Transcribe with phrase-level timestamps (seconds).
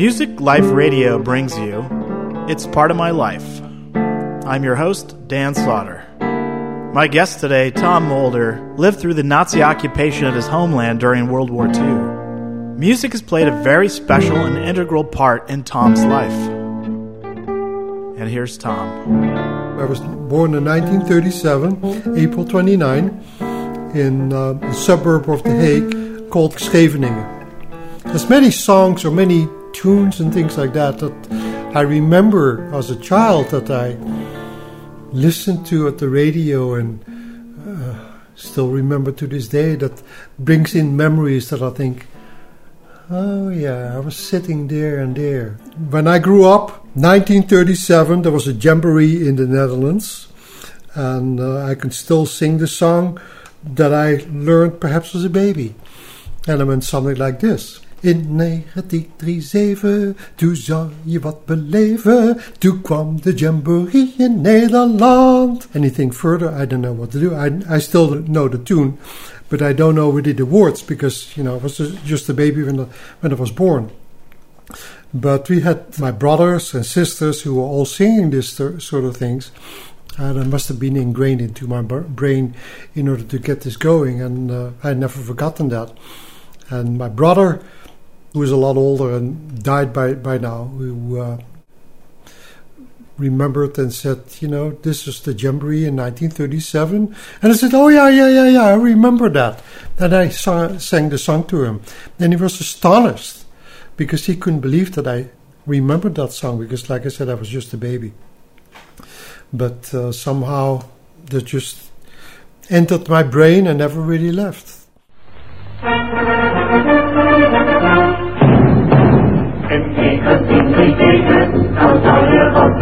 [0.00, 1.86] Music Life Radio brings you
[2.48, 3.60] It's Part of My Life.
[4.46, 6.06] I'm your host, Dan Slaughter.
[6.94, 11.50] My guest today, Tom Mulder, lived through the Nazi occupation of his homeland during World
[11.50, 12.78] War II.
[12.78, 16.48] Music has played a very special and integral part in Tom's life.
[18.18, 18.88] And here's Tom.
[19.78, 23.22] I was born in 1937, April 29,
[23.94, 27.36] in uh, a suburb of The Hague called Scheveningen.
[28.06, 32.96] There's many songs or many tunes and things like that that I remember as a
[32.96, 33.96] child that I
[35.12, 37.04] listened to at the radio and
[37.66, 37.94] uh,
[38.34, 40.02] still remember to this day that
[40.38, 42.06] brings in memories that I think,
[43.10, 45.50] oh yeah, I was sitting there and there.
[45.90, 50.28] When I grew up, 1937, there was a jamboree in the Netherlands,
[50.94, 53.20] and uh, I can still sing the song
[53.62, 55.74] that I learned perhaps as a baby.
[56.48, 57.80] And it went something like this.
[58.00, 62.40] In 1937, toen zou je wat beleven.
[62.58, 65.68] Toen kwam de jamboree in Nederland.
[65.74, 67.34] Anything further, I don't know what to do.
[67.34, 68.98] I, I still know the tune,
[69.48, 72.62] but I don't know really the words because, you know, I was just a baby
[72.62, 72.88] when,
[73.20, 73.90] when I was born.
[75.12, 79.50] But we had my brothers and sisters who were all singing this sort of things.
[80.16, 82.54] And it must have been ingrained into my brain
[82.94, 84.20] in order to get this going.
[84.22, 85.92] And uh, I had never forgotten that.
[86.68, 87.62] And my brother,
[88.32, 91.38] who is a lot older and died by, by now, who uh,
[93.20, 97.14] remembered and said, you know, this was the Jamboree in 1937.
[97.42, 99.62] And I said, oh, yeah, yeah, yeah, yeah, I remember that.
[99.98, 101.82] And I sang, sang the song to him.
[102.18, 103.44] And he was astonished
[103.96, 105.28] because he couldn't believe that I
[105.66, 108.12] remembered that song because, like I said, I was just a baby.
[109.52, 110.84] But uh, somehow
[111.26, 111.90] that just
[112.68, 114.76] entered my brain and never really left.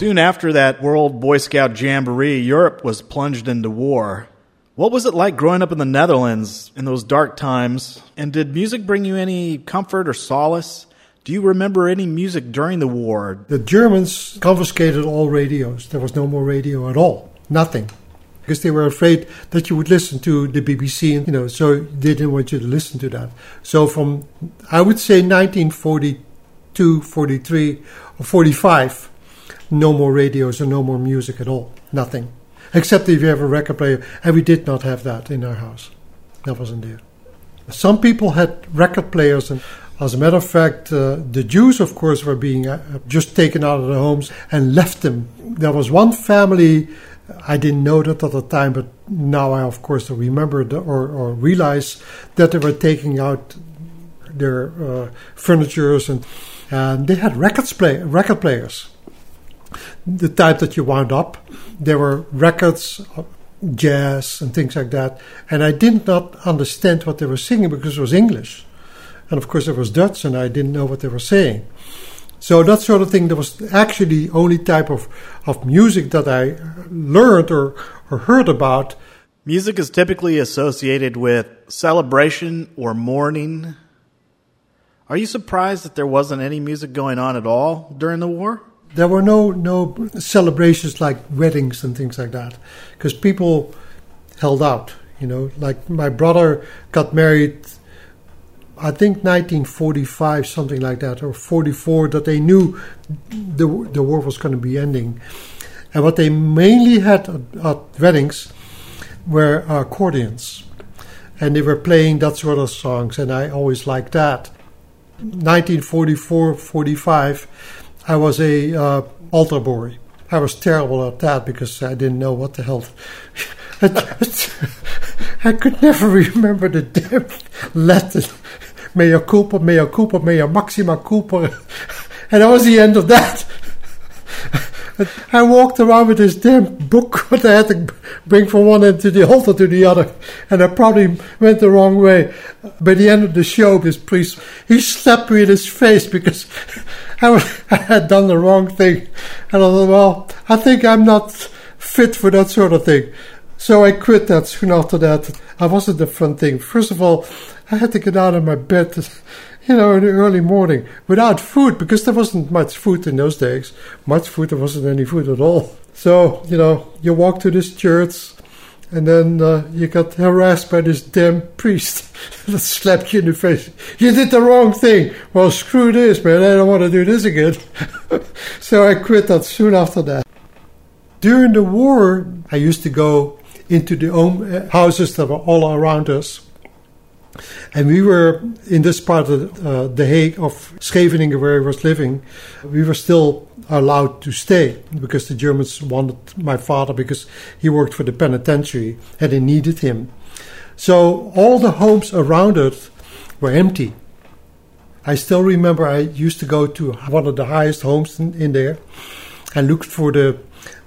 [0.00, 4.28] Soon after that World Boy Scout Jamboree, Europe was plunged into war.
[4.76, 8.00] What was it like growing up in the Netherlands in those dark times?
[8.16, 10.86] And did music bring you any comfort or solace?
[11.24, 13.44] Do you remember any music during the war?
[13.48, 15.90] The Germans confiscated all radios.
[15.90, 17.30] There was no more radio at all.
[17.50, 17.90] Nothing.
[18.50, 21.76] Because they were afraid that you would listen to the BBC, and, you know, so
[21.78, 23.30] they didn't want you to listen to that.
[23.62, 24.26] So from,
[24.72, 27.82] I would say 1942, 43,
[28.18, 29.08] or 45,
[29.70, 31.72] no more radios and no more music at all.
[31.92, 32.32] Nothing.
[32.74, 34.04] Except if you have a record player.
[34.24, 35.92] And we did not have that in our house.
[36.44, 36.98] That wasn't there.
[37.68, 39.62] Some people had record players, and
[40.00, 43.62] as a matter of fact, uh, the Jews, of course, were being uh, just taken
[43.62, 45.28] out of their homes and left them.
[45.38, 46.88] There was one family,
[47.46, 51.32] I didn't know that at the time, but now I, of course, remember or, or
[51.32, 52.02] realize
[52.36, 53.56] that they were taking out
[54.32, 56.24] their uh, furnitures and,
[56.70, 58.88] and they had records play, record players
[60.06, 61.36] the type that you wound up.
[61.78, 63.00] There were records,
[63.74, 65.20] jazz, and things like that.
[65.50, 68.64] And I did not understand what they were singing because it was English.
[69.30, 71.66] And of course, it was Dutch, and I didn't know what they were saying.
[72.40, 75.08] So that sort of thing, that was actually the only type of,
[75.46, 76.56] of music that I
[76.90, 77.76] learned or,
[78.10, 78.96] or heard about.
[79.44, 83.76] Music is typically associated with celebration or mourning.
[85.08, 88.62] Are you surprised that there wasn't any music going on at all during the war?
[88.94, 92.56] there were no no celebrations like weddings and things like that
[92.92, 93.74] because people
[94.40, 97.60] held out you know like my brother got married
[98.80, 102.80] i think 1945 something like that or 44 that they knew
[103.30, 105.20] the the war was going to be ending
[105.92, 108.52] and what they mainly had at, at weddings
[109.26, 110.64] were accordions
[111.40, 114.50] and they were playing that sort of songs and i always liked that
[115.18, 117.46] 1944 45
[118.08, 119.98] I was a uh, altar boy.
[120.32, 122.84] I was terrible at that because I didn't know what the hell.
[125.44, 127.26] I could never remember the damn
[127.74, 128.24] Latin.
[128.94, 131.50] Mea culpa, mea culpa, mea maxima culpa.
[132.32, 133.44] And that was the end of that.
[135.32, 137.94] I walked around with this damn book that I had to
[138.26, 140.12] bring from one end to the altar to the other,
[140.50, 142.34] and I probably went the wrong way.
[142.80, 144.38] By the end of the show, this priest
[144.68, 146.46] he slapped me in his face because
[147.20, 149.08] I, was, I had done the wrong thing,
[149.52, 151.32] and I thought, well, I think I'm not
[151.78, 153.12] fit for that sort of thing.
[153.60, 155.38] So I quit that soon after that.
[155.58, 156.58] I wasn't a fun thing.
[156.58, 157.26] First of all,
[157.70, 158.96] I had to get out of my bed,
[159.68, 163.36] you know, in the early morning without food because there wasn't much food in those
[163.36, 163.74] days.
[164.06, 165.76] Much food, there wasn't any food at all.
[165.92, 168.32] So, you know, you walk to this church
[168.92, 172.14] and then uh, you got harassed by this damn priest
[172.46, 173.68] that slapped you in the face.
[173.98, 175.14] You did the wrong thing.
[175.34, 176.42] Well, screw this, man.
[176.42, 177.56] I don't want to do this again.
[178.60, 180.26] so I quit that soon after that.
[181.20, 183.38] During the war, I used to go
[183.70, 186.40] into the uh, houses that were all around us
[187.74, 191.84] and we were in this part of uh, the Hague of Scheveningen, where I was
[191.84, 192.22] living.
[192.64, 197.26] We were still allowed to stay because the Germans wanted my father because
[197.58, 200.10] he worked for the penitentiary and they needed him.
[200.76, 202.90] So all the homes around it
[203.40, 203.94] were empty.
[205.06, 208.52] I still remember I used to go to one of the highest homes in, in
[208.52, 208.78] there
[209.54, 210.38] and looked for the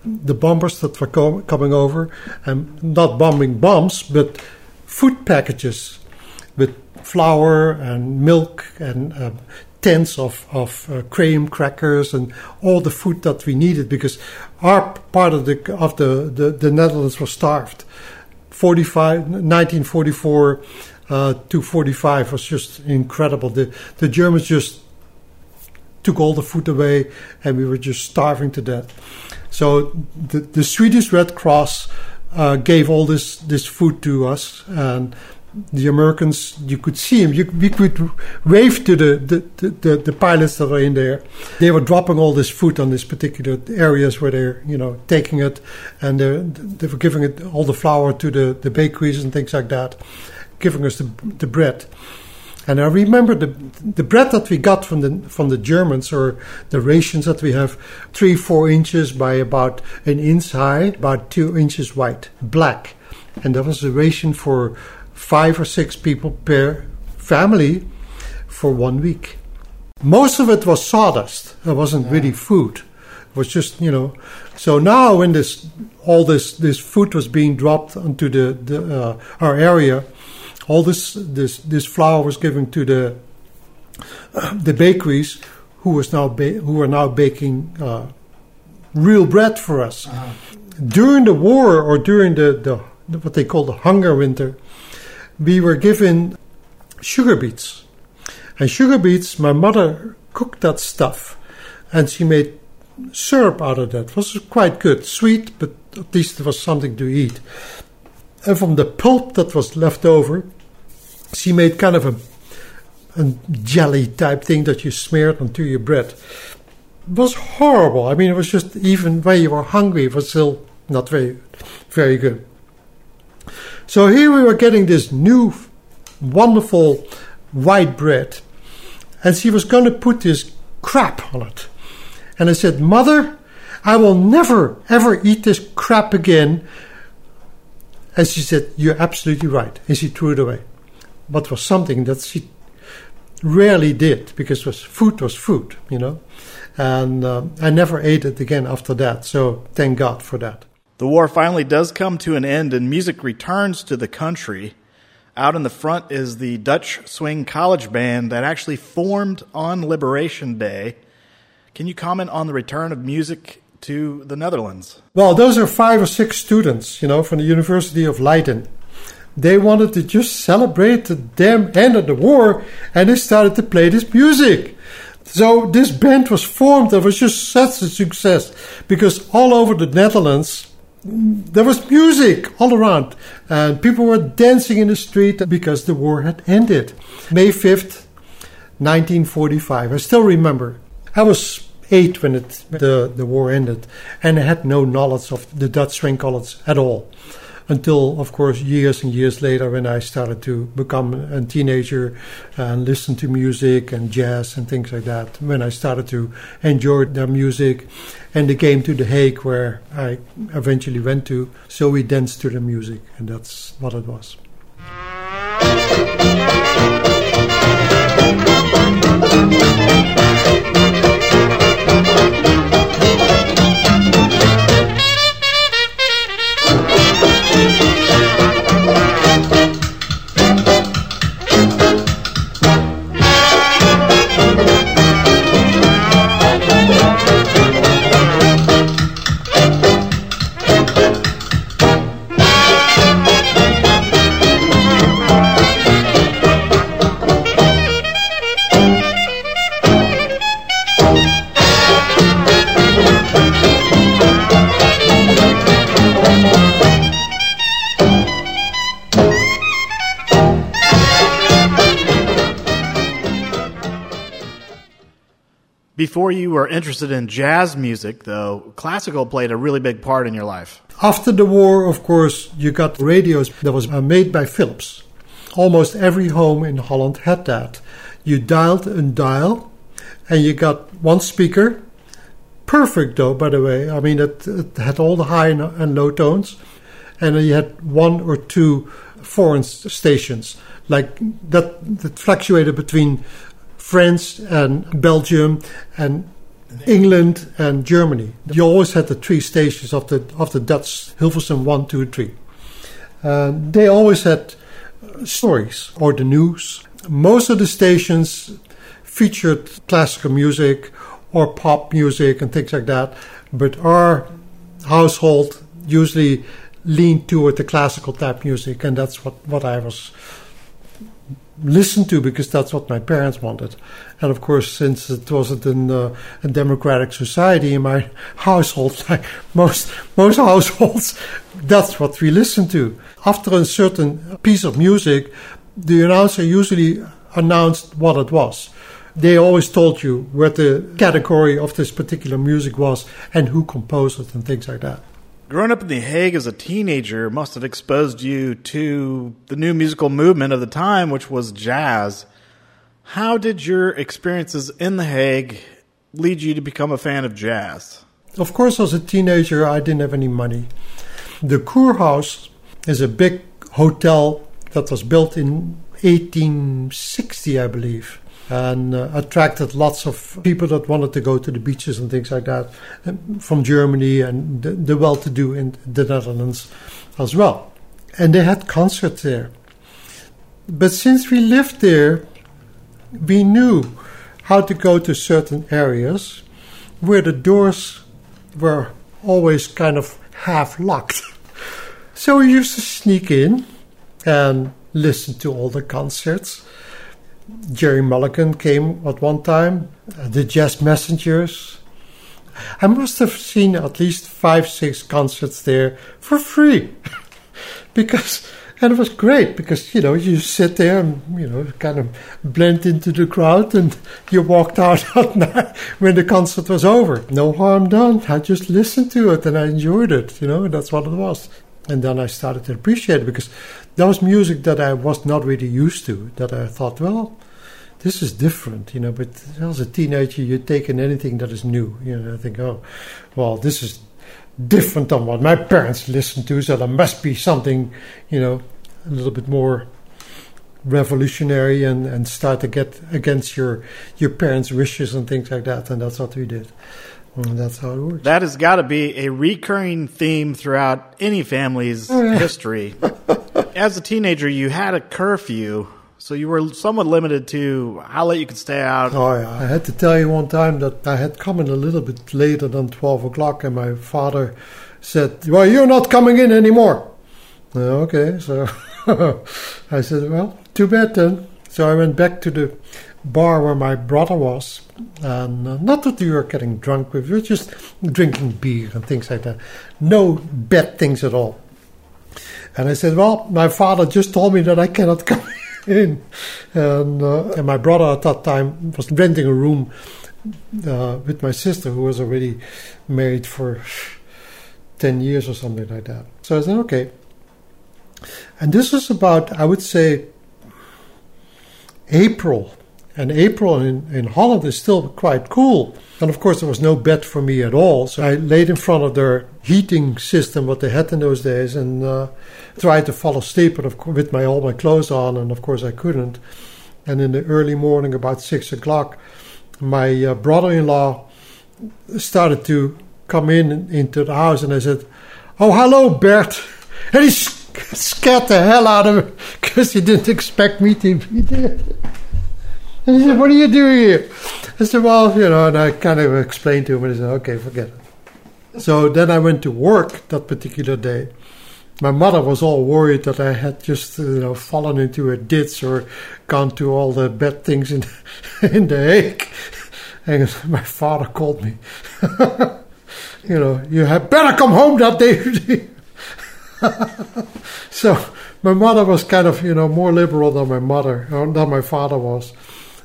[0.06, 2.10] the bombers that were com- coming over
[2.46, 4.38] and not bombing bombs but
[4.86, 6.00] food packages
[6.58, 9.32] with flour and milk and uh,
[9.84, 14.18] tins of, of uh, cream crackers and all the food that we needed because
[14.62, 17.84] our part of the of the, the, the Netherlands was starved.
[18.50, 20.64] 45, 1944
[21.10, 23.50] uh, to 45 was just incredible.
[23.50, 24.80] The the Germans just
[26.04, 27.12] took all the food away
[27.44, 29.33] and we were just starving to death.
[29.54, 31.88] So the, the Swedish Red Cross
[32.32, 35.16] uh, gave all this, this food to us and
[35.72, 37.32] the Americans, you could see them.
[37.32, 38.10] You, we could
[38.44, 41.24] wave to the, the, the, the, pilots that are in there.
[41.60, 45.38] They were dropping all this food on these particular areas where they're, you know, taking
[45.38, 45.62] it,
[46.02, 49.70] and they were giving it all the flour to the, the bakeries and things like
[49.70, 49.96] that,
[50.60, 51.04] giving us the,
[51.38, 51.86] the bread.
[52.66, 53.48] And I remember the
[53.82, 56.38] the bread that we got from the from the Germans, or
[56.70, 57.78] the rations that we have,
[58.14, 62.96] three four inches by about an inch high, about two inches wide, black,
[63.44, 64.76] and that was the ration for
[65.14, 66.86] five or six people per
[67.18, 67.86] family
[68.48, 69.38] for one week.
[70.02, 71.56] Most of it was sawdust.
[71.66, 72.78] It wasn't really food.
[72.78, 74.14] It was just, you know.
[74.56, 75.68] So now, when this
[76.06, 80.04] all this this food was being dropped onto the, the uh, our area,
[80.68, 83.16] all this this this flour was given to the
[84.34, 85.42] uh, the bakeries,
[85.80, 88.08] who was now ba- who are now baking uh,
[88.94, 90.08] real bread for us.
[90.08, 90.34] Uh-huh.
[90.86, 92.78] During the war or during the, the
[93.18, 94.58] what they call the hunger winter,
[95.40, 96.38] we were given
[97.02, 97.84] sugar beets.
[98.60, 101.38] And sugar beets, my mother cooked that stuff
[101.92, 102.60] and she made
[103.12, 104.10] syrup out of that.
[104.10, 107.40] It was quite good, sweet, but at least it was something to eat.
[108.46, 110.46] And from the pulp that was left over,
[111.34, 116.08] she made kind of a, a jelly type thing that you smeared onto your bread.
[116.08, 118.08] It was horrible.
[118.08, 121.38] I mean, it was just even when you were hungry, it was still not very,
[121.90, 122.46] very good.
[123.88, 125.54] So here we were getting this new,
[126.22, 127.06] wonderful
[127.52, 128.40] white bread,
[129.24, 130.52] and she was going to put this
[130.82, 131.68] crap on it.
[132.40, 133.38] And I said, Mother,
[133.86, 136.68] I will never, ever eat this crap again.
[138.16, 139.80] And she said, You're absolutely right.
[139.88, 140.62] And she threw it away.
[141.30, 142.50] But was something that she
[143.42, 146.20] rarely did because was food was food, you know.
[146.78, 149.26] And uh, I never ate it again after that.
[149.26, 150.66] So thank God for that.
[150.98, 154.76] The war finally does come to an end and music returns to the country.
[155.36, 160.60] Out in the front is the Dutch Swing College Band that actually formed on Liberation
[160.60, 160.96] Day.
[161.74, 165.02] Can you comment on the return of music to the Netherlands?
[165.14, 168.68] Well, those are five or six students, you know, from the University of Leiden.
[169.36, 172.64] They wanted to just celebrate the damn end of the war
[172.94, 174.78] and they started to play this music.
[175.26, 176.94] So this band was formed.
[176.94, 178.54] It was just such a success
[178.88, 180.72] because all over the Netherlands,
[181.04, 183.16] there was music all around,
[183.50, 186.94] and people were dancing in the street because the war had ended.
[187.30, 188.06] May 5th,
[188.80, 189.92] 1945.
[189.92, 190.80] I still remember.
[191.16, 193.86] I was eight when it, the, the war ended,
[194.24, 197.10] and I had no knowledge of the Dutch swing college at all
[197.70, 202.18] until, of course, years and years later when I started to become a teenager
[202.58, 205.42] and listen to music and jazz and things like that.
[205.42, 207.88] When I started to enjoy their music,
[208.34, 210.18] and they came to The Hague where I
[210.54, 214.36] eventually went to, so we danced to the music, and that's what it was.
[265.96, 270.34] Before you were interested in jazz music, though, classical played a really big part in
[270.34, 270.82] your life.
[271.04, 275.04] After the war, of course, you got radios that was uh, made by Philips.
[275.56, 277.80] Almost every home in Holland had that.
[278.24, 279.72] You dialed a dial,
[280.28, 281.84] and you got one speaker.
[282.66, 283.88] Perfect, though, by the way.
[283.88, 286.56] I mean, it, it had all the high and low tones,
[287.22, 290.58] and you had one or two foreign stations
[290.90, 291.18] like
[291.50, 293.24] that that fluctuated between
[293.84, 295.62] France and Belgium
[295.98, 296.30] and
[296.88, 298.32] England and Germany.
[298.50, 302.34] You always had the three stations of the of the Dutch Hilversum one, two, three.
[303.22, 304.56] Uh, they always had
[305.26, 306.82] stories or the news.
[307.10, 308.58] Most of the stations
[309.04, 310.92] featured classical music
[311.34, 313.14] or pop music and things like that,
[313.52, 314.30] but our
[314.88, 316.46] household usually
[316.86, 320.12] leaned toward the classical type music, and that's what, what I was
[321.64, 323.76] listened to because that's what my parents wanted.
[324.22, 329.24] And of course, since it wasn't in uh, a democratic society in my household, like
[329.54, 331.18] most most households,
[331.56, 332.98] that's what we listened to.
[333.26, 335.32] After a certain piece of music,
[335.78, 337.04] the announcer usually
[337.36, 338.70] announced what it was.
[339.16, 344.20] They always told you what the category of this particular music was and who composed
[344.20, 345.02] it and things like that.
[345.54, 349.76] Growing up in The Hague as a teenager must have exposed you to the new
[349.76, 352.26] musical movement of the time, which was jazz.
[353.04, 355.60] How did your experiences in The Hague
[356.12, 358.04] lead you to become a fan of jazz?
[358.36, 360.66] Of course, as a teenager, I didn't have any money.
[361.44, 362.50] The Kurhaus
[362.88, 363.44] is a big
[363.74, 368.20] hotel that was built in 1860, I believe
[368.50, 372.32] and uh, attracted lots of people that wanted to go to the beaches and things
[372.32, 372.70] like that
[373.06, 376.72] um, from Germany and the, the well to do in the Netherlands
[377.18, 377.72] as well.
[378.18, 379.52] And they had concerts there.
[380.68, 382.26] But since we lived there,
[383.12, 383.84] we knew
[384.44, 386.44] how to go to certain areas
[387.00, 388.02] where the doors
[388.60, 388.92] were
[389.24, 391.22] always kind of half locked.
[392.14, 393.66] so we used to sneak in
[394.26, 396.66] and listen to all the concerts
[397.72, 401.80] Gerry Mulligan came at one time, uh, the Jazz Messengers.
[402.82, 406.94] I must have seen at least five, six concerts there for free.
[407.94, 412.00] because, and it was great because, you know, you sit there and, you know, kind
[412.00, 413.98] of blend into the crowd and
[414.32, 415.02] you walked out
[416.00, 417.26] when the concert was over.
[417.30, 418.22] No harm done.
[418.30, 421.50] I just listened to it and I enjoyed it, you know, that's what it was.
[421.90, 423.50] And then I started to appreciate it because
[423.96, 426.32] that was music that I was not really used to.
[426.36, 427.38] That I thought, well,
[428.00, 429.12] this is different, you know.
[429.12, 431.98] But as a teenager, you take in anything that is new.
[432.04, 432.82] You know, I think, oh,
[433.36, 434.00] well, this is
[434.68, 437.92] different than what my parents listened to, so there must be something,
[438.30, 438.62] you know,
[439.06, 439.88] a little bit more
[440.86, 443.84] revolutionary and, and start to get against your
[444.18, 445.90] your parents' wishes and things like that.
[445.90, 446.68] And that's what we did.
[447.36, 448.24] And that's how it works.
[448.24, 452.38] That has got to be a recurring theme throughout any family's oh, yeah.
[452.38, 452.96] history.
[453.76, 455.88] As a teenager, you had a curfew,
[456.20, 459.16] so you were somewhat limited to how late you could stay out.
[459.16, 459.50] Oh, yeah.
[459.50, 462.36] I had to tell you one time that I had come in a little bit
[462.36, 464.54] later than 12 o'clock, and my father
[465.02, 467.12] said, Well, you're not coming in anymore.
[467.76, 468.68] Uh, okay, so
[469.92, 471.48] I said, Well, too bad then.
[471.68, 472.78] So I went back to the
[473.26, 474.82] bar where my brother was.
[475.24, 479.32] And uh, not that we were getting drunk, we were just drinking beer and things
[479.32, 479.58] like that.
[480.00, 481.60] No bad things at all.
[482.76, 485.42] And I said, Well, my father just told me that I cannot come
[485.88, 486.24] in.
[486.74, 489.92] And, uh, and my brother at that time was renting a room
[490.88, 492.60] uh, with my sister, who was already
[493.08, 493.82] married for
[495.00, 496.26] 10 years or something like that.
[496.42, 497.12] So I said, Okay.
[498.60, 500.28] And this was about, I would say,
[502.10, 502.74] April
[503.16, 505.96] and April in, in Holland is still quite cool.
[506.20, 508.08] And of course, there was no bed for me at all.
[508.08, 511.76] So I laid in front of their heating system, what they had in those days,
[511.76, 512.30] and uh,
[512.80, 515.38] tried to fall asleep but of with my all my clothes on.
[515.38, 516.40] And of course, I couldn't.
[517.06, 519.18] And in the early morning, about six o'clock,
[519.80, 521.30] my uh, brother-in-law
[522.18, 525.06] started to come in into the house, and I said,
[525.60, 526.64] "Oh, hello, Bert,"
[527.12, 531.42] and he scared the hell out of me because he didn't expect me to be
[531.42, 531.78] there.
[533.06, 534.30] And he said, What are you doing here?
[534.80, 537.30] I said, Well, you know, and I kind of explained to him, and he said,
[537.30, 538.82] Okay, forget it.
[538.82, 541.30] So then I went to work that particular day.
[542.02, 545.84] My mother was all worried that I had just, you know, fallen into a ditch
[545.84, 546.08] or
[546.48, 548.04] gone to all the bad things in,
[548.62, 549.48] in the Hague.
[550.26, 551.78] And my father called me.
[553.44, 555.88] you know, you had better come home that day.
[557.92, 558.26] so
[558.64, 562.18] my mother was kind of, you know, more liberal than my mother, than my father
[562.18, 562.54] was.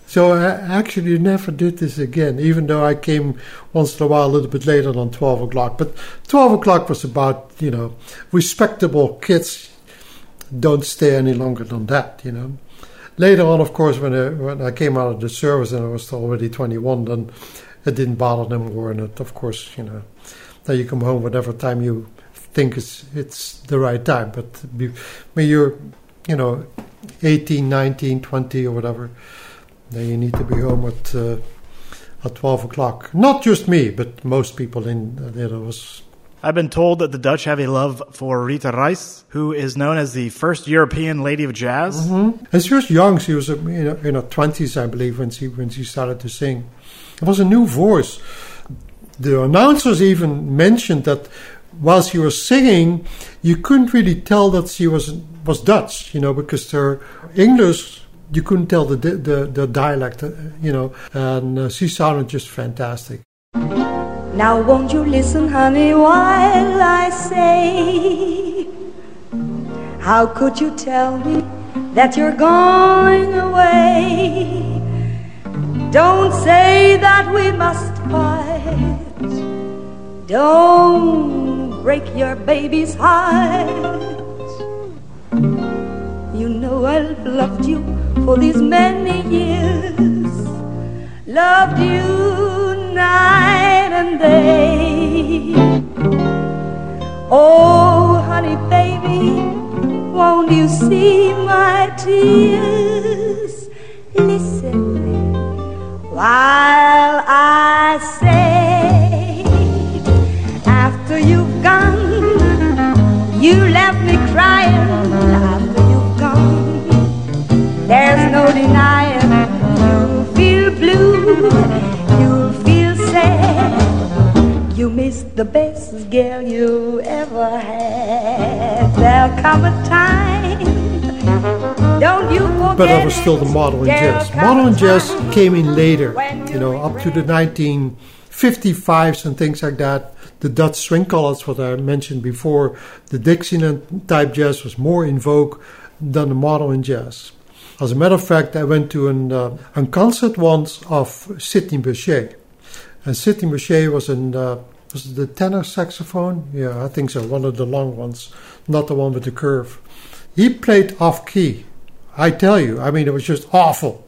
[0.09, 3.39] So I actually never did this again, even though I came
[3.75, 5.77] once in a while a little bit later than 12 o'clock.
[5.77, 5.95] But
[6.29, 7.95] 12 o'clock was about, you know,
[8.33, 9.71] respectable kids
[10.59, 12.57] don't stay any longer than that, you know.
[13.19, 15.89] Later on, of course, when I, when I came out of the service and I
[15.89, 17.31] was already 21, then
[17.85, 18.91] it didn't bother them more.
[18.91, 20.03] And it, of course, you know,
[20.65, 24.31] then you come home whatever time you think it's, it's the right time.
[24.31, 24.91] But be,
[25.35, 25.75] when you're,
[26.27, 26.67] you know,
[27.23, 29.11] 18, 19, 20 or whatever,
[29.91, 31.37] then you need to be home at uh,
[32.25, 33.13] at twelve o'clock.
[33.15, 36.03] Not just me, but most people in uh, there was.
[36.41, 39.97] I've been told that the Dutch have a love for Rita Reys, who is known
[39.97, 42.07] as the first European lady of jazz.
[42.07, 42.45] Mm-hmm.
[42.53, 45.49] And she was young; she was in her, in her twenties, I believe, when she
[45.49, 46.69] when she started to sing.
[47.21, 48.21] It was a new voice.
[49.19, 51.27] The announcers even mentioned that
[51.81, 53.05] while she was singing,
[53.43, 55.13] you couldn't really tell that she was
[55.45, 57.01] was Dutch, you know, because her
[57.35, 58.03] English
[58.33, 60.31] you couldn't tell the the, the dialect, uh,
[60.61, 63.21] you know, and uh, she sounded just fantastic.
[63.55, 68.67] Now won't you listen, honey, while I say,
[70.01, 71.45] how could you tell me
[71.95, 74.81] that you're going away?
[75.91, 78.99] Don't say that we must fight.
[80.27, 84.28] Don't break your baby's heart.
[86.49, 87.85] Know I've loved you
[88.25, 90.33] for these many years.
[91.27, 95.53] Loved you night and day.
[97.31, 99.43] Oh, honey, baby,
[100.11, 103.69] won't you see my tears?
[104.15, 105.35] Listen
[106.15, 109.45] while I say,
[110.65, 115.48] after you've gone, you left me crying
[117.89, 119.49] there's no denying
[119.81, 121.49] you'll feel blue,
[122.21, 124.77] you'll feel sad.
[124.77, 128.95] You missed the best girl you ever had.
[128.95, 130.59] There'll come a time,
[131.99, 132.77] don't you forget.
[132.77, 134.35] But I was still the model in jazz.
[134.35, 136.15] Model in jazz came in later,
[136.53, 141.59] you know, up to the 1955s and things like that the Dutch Swing College, what
[141.59, 145.61] I mentioned before, the Dixieland type jazz was more in vogue
[146.01, 147.33] than the model modern jazz.
[147.81, 151.79] As a matter of fact, I went to an, uh, a concert once of Sidney
[151.79, 152.35] Bechet.
[153.05, 154.59] And Sidney Bechet was in uh,
[154.93, 156.49] was the tenor saxophone?
[156.53, 157.27] Yeah, I think so.
[157.27, 158.33] One of the long ones,
[158.67, 159.79] not the one with the curve.
[160.35, 161.67] He played off key.
[162.17, 164.05] I tell you, I mean, it was just awful.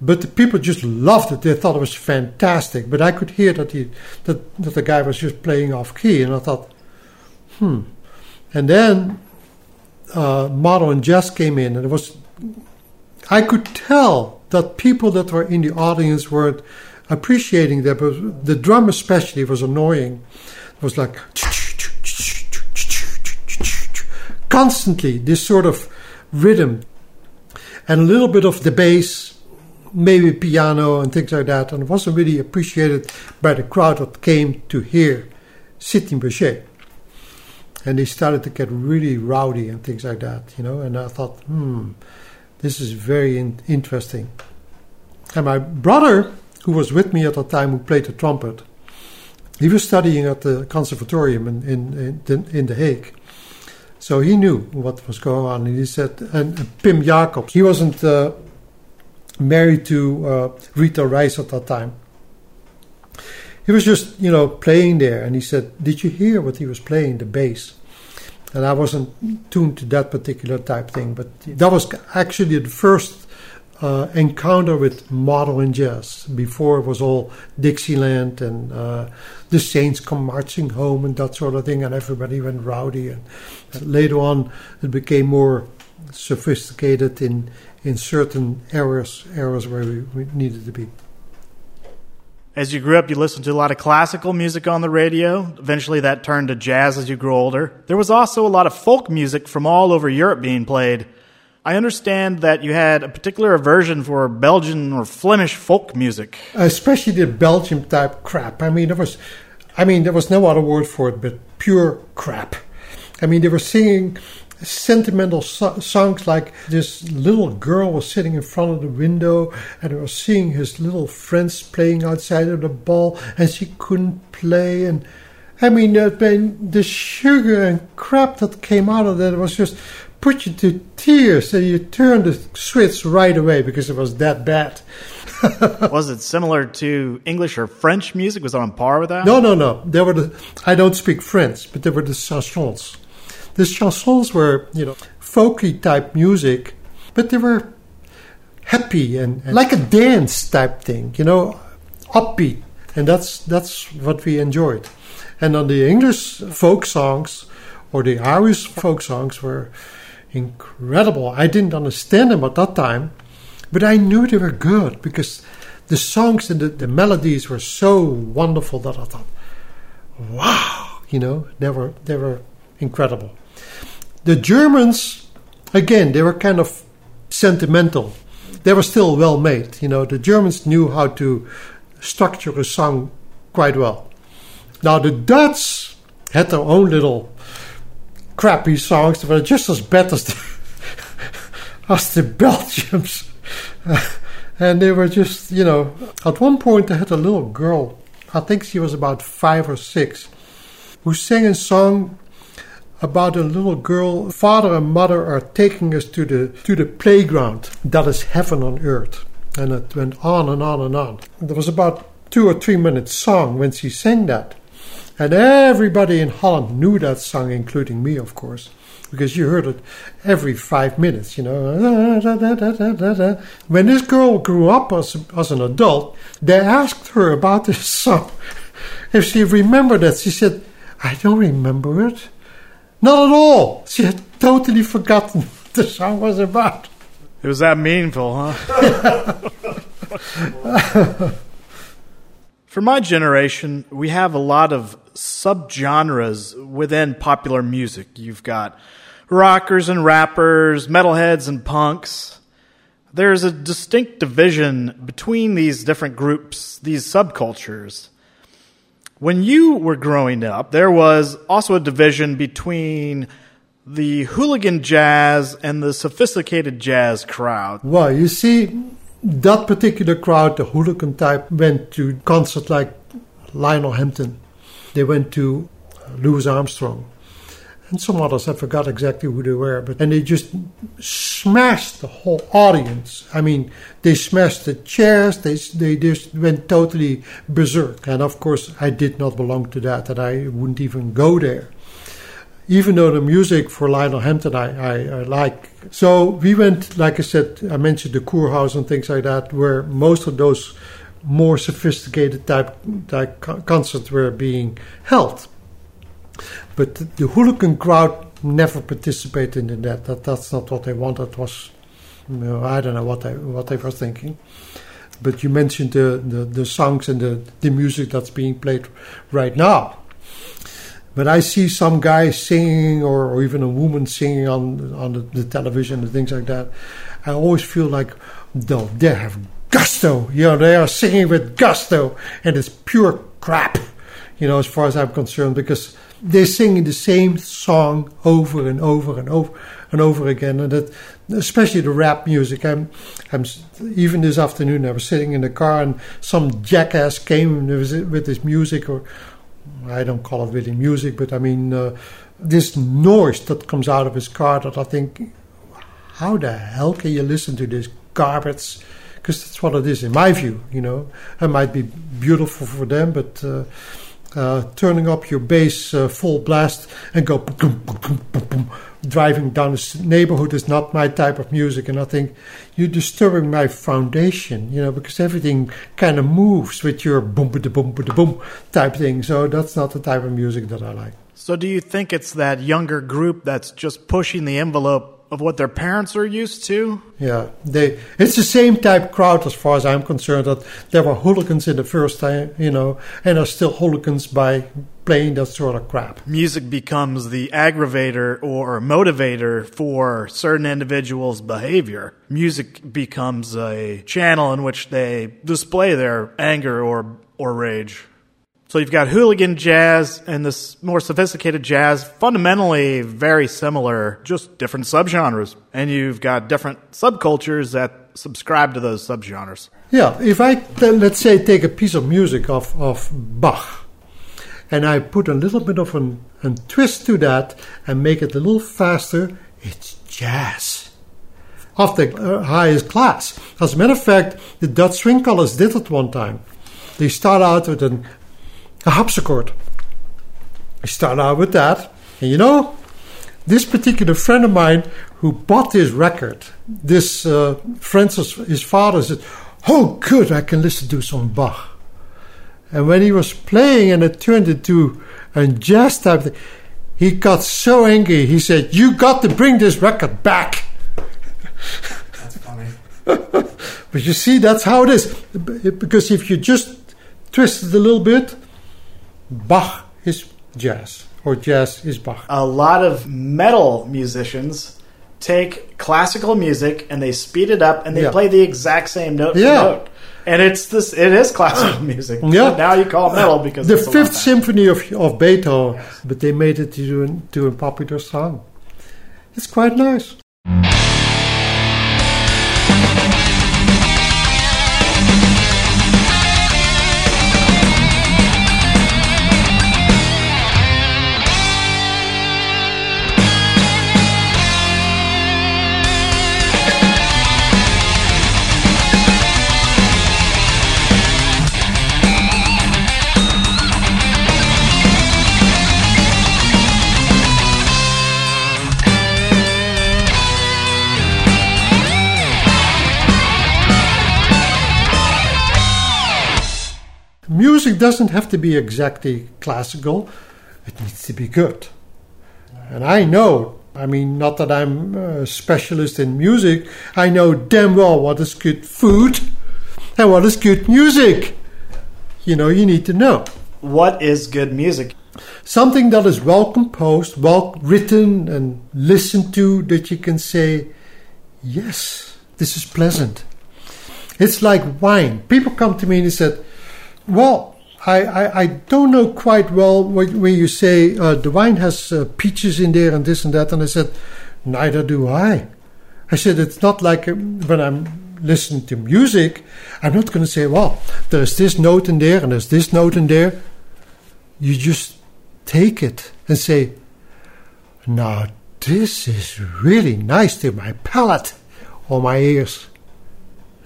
[0.00, 1.42] But the people just loved it.
[1.42, 2.88] They thought it was fantastic.
[2.88, 3.90] But I could hear that he
[4.24, 6.70] that, that the guy was just playing off key, and I thought,
[7.58, 7.82] hmm.
[8.54, 9.20] And then
[10.14, 12.16] uh, and jazz came in, and it was
[13.30, 16.62] I could tell that people that were in the audience weren't
[17.08, 20.22] appreciating that, but the drum especially was annoying.
[20.76, 21.16] It was like
[24.48, 25.88] constantly this sort of
[26.32, 26.82] rhythm
[27.88, 29.38] and a little bit of the bass,
[29.92, 34.20] maybe piano and things like that, and it wasn't really appreciated by the crowd that
[34.22, 35.28] came to hear
[35.78, 36.66] Sidney Bechet.
[37.84, 40.80] And they started to get really rowdy and things like that, you know.
[40.80, 41.92] And I thought, hmm,
[42.60, 44.30] this is very in- interesting.
[45.34, 46.32] And my brother,
[46.64, 48.62] who was with me at the time, who played the trumpet,
[49.58, 53.14] he was studying at the conservatorium in, in, in, in The Hague.
[53.98, 55.66] So he knew what was going on.
[55.66, 58.32] And he said, and, and Pim Jacobs, he wasn't uh,
[59.38, 61.92] married to uh, Rita Reys at that time.
[63.66, 65.22] He was just, you know, playing there.
[65.22, 67.74] And he said, Did you hear what he was playing, the bass?
[68.52, 69.10] And I wasn't
[69.50, 71.14] tuned to that particular type thing.
[71.14, 73.26] But that was actually the first
[73.80, 76.26] uh, encounter with modern jazz.
[76.26, 79.08] Before it was all Dixieland and uh,
[79.50, 83.08] the Saints come marching home and that sort of thing, and everybody went rowdy.
[83.08, 83.22] And
[83.80, 85.66] later on, it became more
[86.12, 87.50] sophisticated in
[87.82, 90.88] in certain areas areas where we, we needed to be.
[92.56, 95.54] As you grew up, you listened to a lot of classical music on the radio.
[95.56, 97.72] Eventually, that turned to jazz as you grew older.
[97.86, 101.06] There was also a lot of folk music from all over Europe being played.
[101.64, 107.12] I understand that you had a particular aversion for Belgian or Flemish folk music, especially
[107.12, 108.64] the Belgian type crap.
[108.64, 109.16] I mean, there was,
[109.76, 112.56] I mean, there was no other word for it but pure crap.
[113.22, 114.18] I mean, they were singing
[114.62, 120.00] sentimental so- songs like this little girl was sitting in front of the window and
[120.00, 125.04] was seeing his little friends playing outside of the ball and she couldn't play and
[125.62, 129.76] I mean, the sugar and crap that came out of that was just
[130.20, 134.44] put you to tears, and you turned the switch right away because it was that
[134.44, 134.80] bad.
[135.90, 138.42] was it similar to English or French music?
[138.42, 139.24] Was it on par with that?
[139.24, 139.82] No, no, no.
[139.86, 140.44] There were the.
[140.66, 142.96] I don't speak French, but there were the chansons.
[143.54, 146.74] The chansons were, you know, folky type music,
[147.14, 147.72] but they were
[148.64, 151.60] happy and, and like a dance type thing, you know,
[152.14, 152.62] upbeat,
[152.94, 154.88] and that's that's what we enjoyed.
[155.40, 157.46] And on the English folk songs
[157.92, 159.70] or the Irish folk songs were
[160.32, 161.28] incredible.
[161.28, 163.10] I didn't understand them at that time,
[163.72, 165.42] but I knew they were good because
[165.88, 169.26] the songs and the, the melodies were so wonderful that I thought,
[170.18, 172.42] wow, you know, they were they were
[172.78, 173.36] incredible.
[174.24, 175.28] The Germans,
[175.72, 176.82] again, they were kind of
[177.30, 178.12] sentimental.
[178.64, 179.80] They were still well made.
[179.80, 181.48] You know, the Germans knew how to
[182.00, 183.10] structure a song
[183.52, 184.10] quite well.
[184.82, 185.96] Now, the Dutch
[186.32, 187.32] had their own little
[188.36, 190.34] crappy songs that were just as bad as the,
[191.92, 193.30] as the Belgians.
[194.58, 197.98] and they were just, you know, at one point they had a little girl,
[198.32, 200.28] I think she was about five or six,
[201.04, 202.18] who sang a song
[203.02, 204.30] about a little girl.
[204.30, 208.80] Father and mother are taking us to the to the playground that is heaven on
[208.80, 209.24] earth,
[209.58, 211.20] and it went on and on and on.
[211.40, 214.54] There was about two or three minutes song when she sang that,
[215.18, 218.70] and everybody in Holland knew that song, including me, of course,
[219.10, 219.80] because you heard it
[220.24, 222.20] every five minutes, you know.
[223.68, 228.30] When this girl grew up as, as an adult, they asked her about this song.
[229.12, 230.62] If she remembered it, she said,
[231.02, 232.28] I don't remember it.
[233.02, 233.84] Not at all.
[233.86, 236.88] She had totally forgotten what the song was about.
[237.42, 238.52] It was that meaningful, huh?
[242.66, 248.18] For my generation, we have a lot of subgenres within popular music.
[248.18, 248.78] You've got
[249.28, 252.40] rockers and rappers, metalheads and punks.
[253.12, 258.08] There's a distinct division between these different groups, these subcultures.
[259.20, 263.28] When you were growing up, there was also a division between
[263.86, 267.80] the hooligan jazz and the sophisticated jazz crowd.
[267.84, 268.82] Well, you see,
[269.22, 272.94] that particular crowd, the hooligan type, went to concerts like
[273.52, 274.40] Lionel Hampton.
[274.94, 275.68] They went to
[276.16, 277.04] Louis Armstrong.
[277.90, 280.54] And some others, I forgot exactly who they were, but and they just
[281.00, 283.28] smashed the whole audience.
[283.34, 283.72] I mean,
[284.02, 285.38] they smashed the chairs.
[285.38, 288.06] They they just went totally berserk.
[288.06, 291.70] And of course, I did not belong to that, and I wouldn't even go there
[292.70, 295.68] even though the music for Lionel Hampton I, I, I, like.
[295.90, 299.82] So we went, like I said, I mentioned the Kurhaus and things like that, where
[299.82, 300.78] most of those
[301.24, 302.76] more sophisticated type,
[303.08, 305.48] type concerts were being held.
[306.76, 310.04] But the, hooligan crowd never participated in that.
[310.04, 310.24] that.
[310.24, 311.36] That's not what they wanted.
[311.36, 311.70] Was
[312.28, 314.38] you know, I don't know what they what they were thinking.
[315.22, 318.88] But you mentioned the, the, the songs and the, the music that's being played
[319.30, 319.98] right now
[321.14, 325.20] but I see some guy singing, or, or even a woman singing on on the,
[325.20, 326.70] the, television and things like that.
[327.26, 328.14] I always feel like,
[328.54, 329.38] no, they have
[329.70, 330.30] gusto.
[330.30, 333.78] You know, they are singing with gusto, and it's pure crap.
[334.38, 338.80] You know, as far as I'm concerned, because they're singing the same song over and
[338.80, 339.58] over and over
[339.90, 340.92] and over again, and that,
[341.30, 342.64] especially the rap music.
[342.64, 342.90] I'm,
[343.32, 343.44] I'm
[343.96, 344.86] even this afternoon.
[344.86, 349.02] I was sitting in the car, and some jackass came with his music, or
[349.86, 351.96] I don't call it really music, but I mean uh,
[352.38, 355.32] this noise that comes out of his car that I think,
[356.14, 358.78] how the hell can you listen to this garbage?
[359.16, 360.62] Because that's what it is, in my view.
[360.72, 363.64] You know, it might be beautiful for them, but uh,
[364.76, 368.70] turning up your bass uh, full blast and go boom, boom, boom,
[369.06, 371.88] driving down the neighborhood is not my type of music.
[371.88, 372.34] And I think
[372.76, 377.62] you're disturbing my foundation, you know, because everything kind of moves with your boom, boom,
[377.72, 378.40] boom, boom
[378.72, 379.22] type thing.
[379.22, 381.14] So that's not the type of music that I like.
[381.34, 385.56] So do you think it's that younger group that's just pushing the envelope of what
[385.56, 387.00] their parents are used to.
[387.18, 388.00] Yeah, they.
[388.18, 390.46] It's the same type crowd as far as I'm concerned.
[390.46, 394.66] That there were hooligans in the first time, you know, and are still hooligans by
[395.04, 396.26] playing that sort of crap.
[396.26, 402.14] Music becomes the aggravator or motivator for certain individuals' behavior.
[402.28, 408.04] Music becomes a channel in which they display their anger or or rage.
[408.70, 414.86] So you've got hooligan jazz and this more sophisticated jazz, fundamentally very similar, just different
[414.86, 415.56] subgenres.
[415.74, 419.70] And you've got different subcultures that subscribe to those subgenres.
[419.90, 423.88] Yeah, if I let's say take a piece of music of of Bach,
[424.70, 428.36] and I put a little bit of an, a twist to that and make it
[428.36, 430.90] a little faster, it's jazz
[431.76, 433.36] of the uh, highest class.
[433.60, 436.38] As a matter of fact, the Dutch Swing College did it one time.
[436.98, 438.06] They start out with an,
[438.86, 439.52] a harpsichord.
[440.80, 442.76] They start out with that, and you know,
[443.46, 444.84] this particular friend of mine
[445.16, 449.22] who bought this record, this uh, Francis, his father said,
[449.68, 451.78] "Oh, good, I can listen to some Bach."
[452.72, 455.02] And when he was playing and it turned into
[455.34, 456.34] a jazz type thing,
[456.96, 458.26] he got so angry.
[458.26, 460.64] He said, "You got to bring this record back."
[462.12, 462.68] That's funny.
[463.92, 465.06] But you see, that's how it is.
[465.32, 466.94] Because if you just
[467.32, 468.36] twist it a little bit,
[469.30, 470.24] Bach is
[470.56, 472.24] jazz, or jazz is Bach.
[472.28, 474.76] A lot of metal musicians
[475.20, 478.10] take classical music and they speed it up and they Yeah.
[478.10, 479.62] play the exact same note for Yeah.
[479.62, 479.86] note.
[480.26, 480.92] And it's this.
[480.92, 482.20] It is classical music.
[482.22, 482.50] Yeah.
[482.50, 484.16] But now you call it metal because The it's a lot Fifth.
[484.16, 488.42] Symphony of, of Beethoven, but they made it to, to a popular song.
[489.36, 490.16] It's quite nice.
[527.70, 530.08] Music doesn't have to be exactly classical,
[530.66, 531.68] it needs to be good.
[532.68, 537.76] And I know, I mean, not that I'm a specialist in music, I know damn
[537.76, 539.20] well what is good food
[539.96, 541.38] and what is good music.
[542.24, 543.24] You know, you need to know.
[543.60, 544.96] What is good music?
[545.44, 550.66] Something that is well composed, well written, and listened to that you can say,
[551.40, 553.22] yes, this is pleasant.
[554.18, 555.22] It's like wine.
[555.28, 556.44] People come to me and they said,
[557.06, 561.56] well, I, I, I don't know quite well when, when you say uh, the wine
[561.56, 563.52] has uh, peaches in there and this and that.
[563.52, 563.90] And I said,
[564.44, 565.48] neither do I.
[566.10, 569.44] I said, it's not like uh, when I'm listening to music,
[569.82, 572.96] I'm not going to say, well, there's this note in there and there's this note
[572.96, 573.40] in there.
[574.38, 574.96] You just
[575.46, 576.74] take it and say,
[577.86, 578.26] now
[578.60, 581.34] this is really nice to my palate
[581.88, 582.66] or my ears.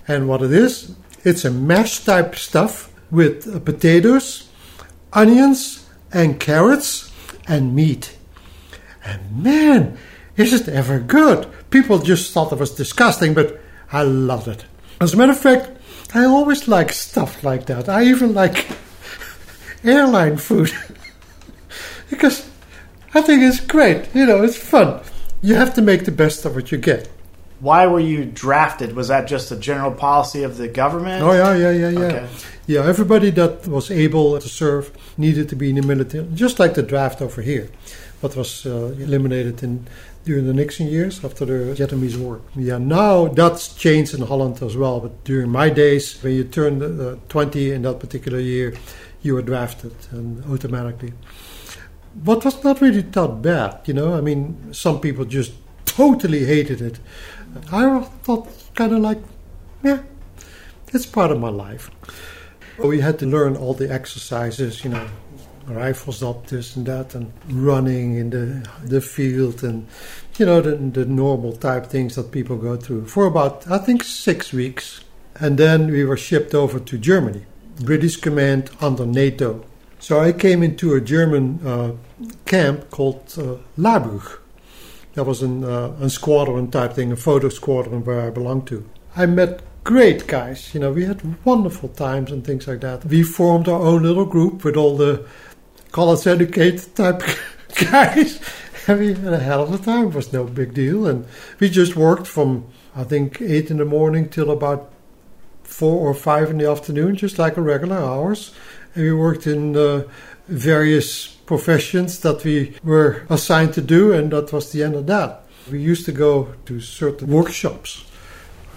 [0.07, 4.49] And what it is, it's a mash type stuff with uh, potatoes,
[5.13, 7.13] onions, and carrots,
[7.47, 8.17] and meat.
[9.05, 9.99] And man,
[10.37, 11.47] is it ever good?
[11.71, 13.61] People just thought it was disgusting, but
[13.93, 14.65] I loved it.
[15.01, 15.71] As a matter of fact,
[16.15, 17.89] I always like stuff like that.
[17.89, 18.67] I even like
[19.85, 20.71] airline food
[22.11, 22.49] because
[23.15, 24.15] I think it's great.
[24.15, 25.01] You know, it's fun.
[25.43, 27.09] You have to make the best of what you get.
[27.63, 28.97] Why were you drafted?
[28.97, 31.23] Was that just a general policy of the government?
[31.23, 32.07] Oh yeah, yeah, yeah, yeah.
[32.07, 32.29] Okay.
[32.67, 36.75] Yeah, everybody that was able to serve needed to be in the military, just like
[36.75, 37.71] the draft over here,
[38.21, 39.87] what was uh, eliminated in
[40.25, 42.41] during the Nixon years after the Vietnamese War.
[42.57, 44.99] Yeah, now that's changed in Holland as well.
[44.99, 48.75] But during my days, when you turned uh, 20 in that particular year,
[49.23, 51.13] you were drafted and automatically.
[52.25, 54.15] What was not really that bad, you know.
[54.15, 55.53] I mean, some people just
[55.97, 56.99] totally hated it.
[57.71, 59.19] I thought kind of like,
[59.83, 60.03] yeah,
[60.93, 61.91] it's part of my life.
[62.79, 65.07] We had to learn all the exercises, you know,
[65.67, 69.87] rifles up, this and that, and running in the the field, and
[70.39, 74.03] you know the the normal type things that people go through for about I think
[74.03, 75.05] six weeks,
[75.39, 77.45] and then we were shipped over to Germany,
[77.81, 79.65] British command under NATO.
[79.99, 81.93] So I came into a German uh,
[82.45, 84.39] camp called uh, Labrug,
[85.15, 88.89] That was an, uh, squadron type thing, a photo squadron where I belonged to.
[89.15, 90.73] I met great guys.
[90.75, 93.05] You know, we had wonderful times and things like that.
[93.05, 95.27] We formed our own little group with all the
[95.91, 97.23] college educated type
[97.91, 98.41] guys.
[98.87, 100.09] And we had a hell of a time.
[100.09, 101.07] It was no big deal.
[101.07, 101.27] And
[101.61, 104.91] we just worked from, I think, 8 in the morning till about
[105.63, 108.53] 4 or 5 in the afternoon, just like a regular hours.
[108.95, 110.05] And we worked in uh,
[110.49, 115.43] various professions that we were assigned to do, and that was the end of that.
[115.71, 118.07] We used to go to certain workshops,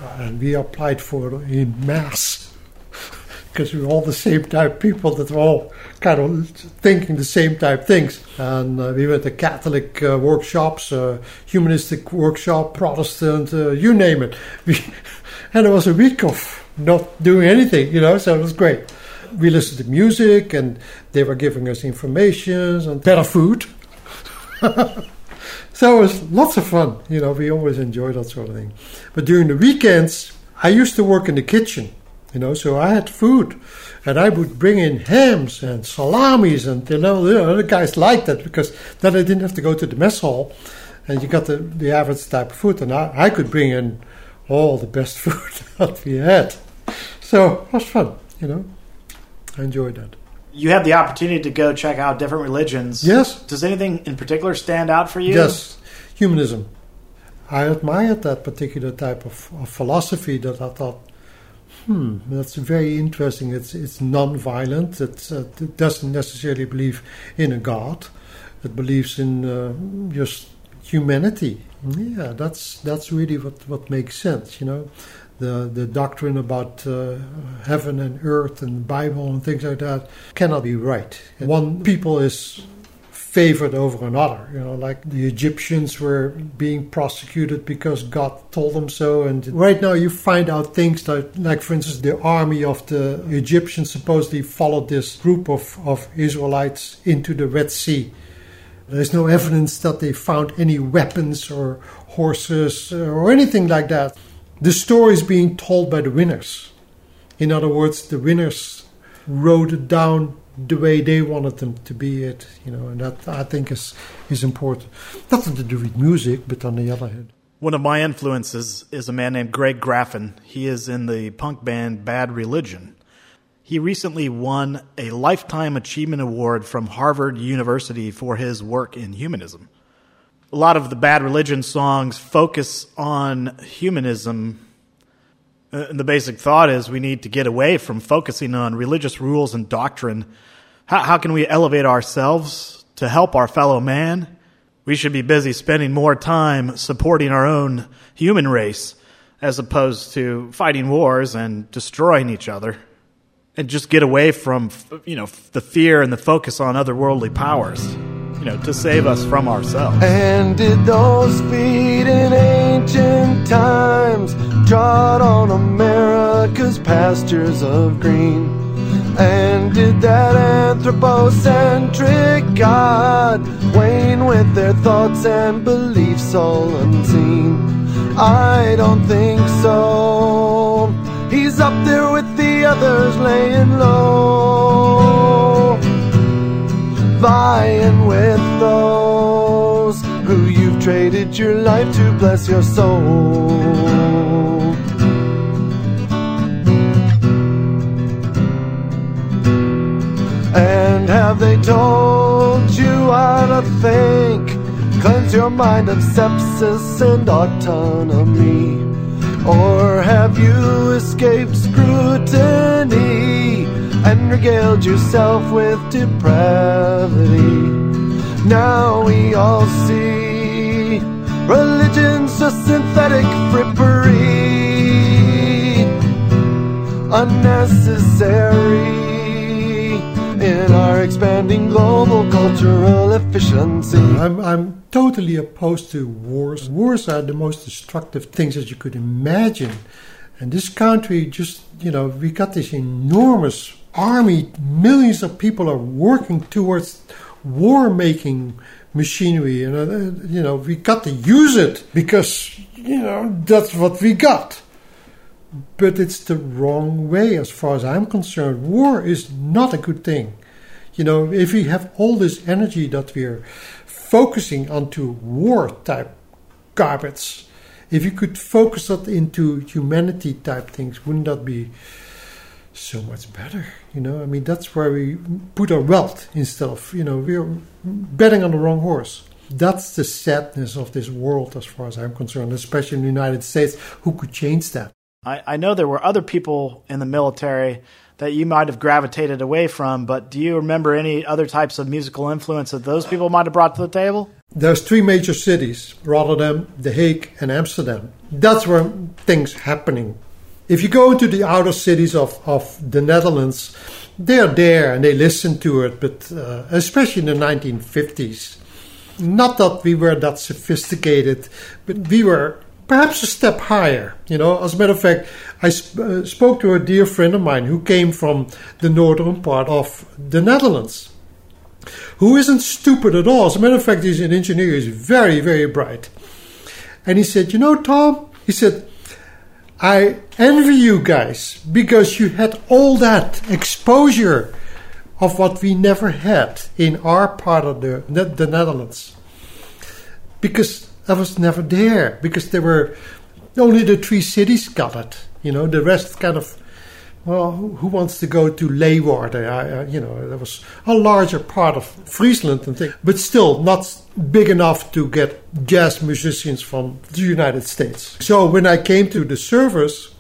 [0.01, 2.53] uh, and we applied for in mass
[3.53, 6.49] because we were all the same type people that were all kind of
[6.83, 8.21] thinking the same type things.
[8.37, 14.21] And uh, we went to Catholic uh, workshops, uh, humanistic workshop, Protestant, uh, you name
[14.21, 14.35] it.
[14.65, 14.75] We,
[15.53, 16.37] and it was a week of
[16.75, 18.91] not doing anything, you know, so it was great.
[19.37, 20.79] We listened to music and
[21.11, 23.65] they were giving us information and better food.
[25.73, 28.73] so it was lots of fun, you know, we always enjoy that sort of thing.
[29.13, 30.31] But during the weekends,
[30.63, 31.93] I used to work in the kitchen
[32.35, 33.57] you know, so I had food,
[34.05, 38.25] and I would bring in hams and salamis, and you know, the other guys liked
[38.25, 40.51] that because then I didn't have to go to the mess hall,
[41.07, 44.01] and you got the, the average type of food, and I, I could bring in
[44.49, 46.53] all the best food that we had.
[47.21, 48.65] So it was fun, you know.
[49.57, 50.15] I enjoyed that.
[50.53, 53.03] You had the opportunity to go check out different religions.
[53.03, 53.41] Yes.
[53.43, 55.33] Does anything in particular stand out for you?
[55.33, 55.77] Yes,
[56.15, 56.69] humanism.
[57.49, 60.99] I admired that particular type of, of philosophy that I thought
[61.85, 63.53] Hmm, that's very interesting.
[63.53, 64.99] It's it's non-violent.
[65.01, 67.03] It's, uh, it doesn't necessarily believe
[67.37, 68.07] in a god.
[68.63, 69.73] It believes in uh,
[70.11, 70.47] just
[70.81, 71.61] humanity.
[71.95, 74.59] Yeah, that's that's really what, what makes sense.
[74.59, 74.89] You know,
[75.39, 77.17] the the doctrine about uh,
[77.65, 81.21] heaven and earth and the Bible and things like that cannot be right.
[81.39, 82.65] One people is
[83.35, 84.49] favored over another.
[84.53, 89.23] You know, like the Egyptians were being prosecuted because God told them so.
[89.23, 93.21] And right now, you find out things that, like for instance, the army of the
[93.27, 98.09] Egyptians supposedly followed this group of, of Israelites into the Red Sea.
[98.87, 101.81] There's no evidence that they found any weapons or
[102.15, 104.15] horses or anything like that.
[104.61, 106.71] The story is being told by the winners.
[107.39, 108.85] In other words, the winners
[109.27, 113.27] wrote it down the way they wanted them to be it, you know, and that
[113.27, 113.93] I think is
[114.29, 114.89] is important.
[115.29, 117.33] Nothing to do with music, but on the other hand.
[117.59, 120.35] One of my influences is a man named Greg Graffin.
[120.43, 122.95] He is in the punk band Bad Religion.
[123.61, 129.67] He recently won a Lifetime Achievement Award from Harvard University for his work in humanism.
[130.53, 134.65] A lot of the Bad Religion songs focus on humanism
[135.75, 139.19] uh, and the basic thought is we need to get away from focusing on religious
[139.19, 140.25] rules and doctrine.
[140.85, 144.37] How, how can we elevate ourselves to help our fellow man?
[144.85, 148.95] We should be busy spending more time supporting our own human race
[149.41, 152.77] as opposed to fighting wars and destroying each other.
[153.57, 154.69] And just get away from,
[155.03, 157.85] you know, the fear and the focus on otherworldly powers
[158.45, 159.97] you know, to save us from ourselves.
[160.03, 164.35] And did those feet in ancient times
[164.69, 168.45] trot on America's pastures of green?
[169.17, 173.41] And did that anthropocentric God
[173.75, 177.57] wane with their thoughts and beliefs all unseen?
[178.17, 180.93] I don't think so.
[181.31, 185.54] He's up there with the others laying low
[187.25, 189.97] vying with those
[190.27, 193.49] who you've traded your life to bless your soul.
[200.53, 204.43] And have they told you how to think?
[205.01, 208.67] Cleanse your mind of sepsis and autonomy.
[209.47, 213.54] Or have you escaped scrutiny?
[214.05, 217.39] And regaled yourself with depravity.
[218.47, 220.99] Now we all see
[221.47, 224.13] religion's a synthetic frippery,
[227.11, 228.75] unnecessary
[230.45, 233.97] in our expanding global cultural efficiency.
[233.97, 236.69] I'm, I'm totally opposed to wars.
[236.69, 239.71] Wars are the most destructive things that you could imagine.
[240.39, 245.77] And this country just, you know, we got this enormous army, millions of people are
[245.77, 247.01] working towards
[247.43, 248.59] war making
[248.93, 249.63] machinery.
[249.63, 254.13] And, uh, you know, we got to use it because, you know, that's what we
[254.13, 254.61] got.
[255.77, 258.63] But it's the wrong way as far as I'm concerned.
[258.63, 260.37] War is not a good thing.
[260.95, 263.43] You know, if we have all this energy that we're
[263.85, 266.11] focusing onto war type
[266.75, 267.47] garbage.
[267.89, 271.71] If you could focus that into humanity type things, wouldn't that be
[272.77, 273.65] so much better?
[273.93, 275.17] You know, I mean, that's where we
[275.55, 279.23] put our wealth instead of, you know, we're betting on the wrong horse.
[279.49, 283.43] That's the sadness of this world, as far as I'm concerned, especially in the United
[283.43, 283.75] States.
[284.01, 284.91] Who could change that?
[285.23, 287.81] I, I know there were other people in the military
[288.17, 291.87] that you might have gravitated away from, but do you remember any other types of
[291.87, 294.29] musical influence that those people might have brought to the table?
[294.55, 298.13] There's three major cities Rotterdam, The Hague, and Amsterdam.
[298.31, 300.17] That's where things happening.
[300.67, 303.75] If you go into the outer cities of, of the Netherlands,
[304.17, 308.57] they're there and they listen to it, but uh, especially in the 1950s.
[309.19, 311.47] Not that we were that sophisticated,
[311.85, 314.15] but we were perhaps a step higher.
[314.27, 315.27] You know, as a matter of fact,
[315.61, 318.47] I sp- uh, spoke to a dear friend of mine who came from
[318.79, 321.13] the northern part of the Netherlands,
[322.17, 323.45] who isn't stupid at all.
[323.45, 324.73] As a matter of fact, he's an engineer.
[324.73, 326.09] He's very, very bright.
[327.05, 328.87] And he said, "You know, Tom," he said.
[329.79, 334.53] I envy you guys because you had all that exposure
[335.19, 339.15] of what we never had in our part of the, the Netherlands.
[340.41, 342.95] Because I was never there because there were
[343.57, 345.17] only the three cities got it.
[345.43, 346.57] You know, the rest kind of.
[347.25, 349.49] Well, who wants to go to Leeuwarden?
[349.49, 353.63] I, uh, you know, there was a larger part of Friesland and things, but still
[353.63, 353.99] not
[354.29, 358.23] big enough to get jazz musicians from the United States.
[358.23, 360.13] So when I came to the service,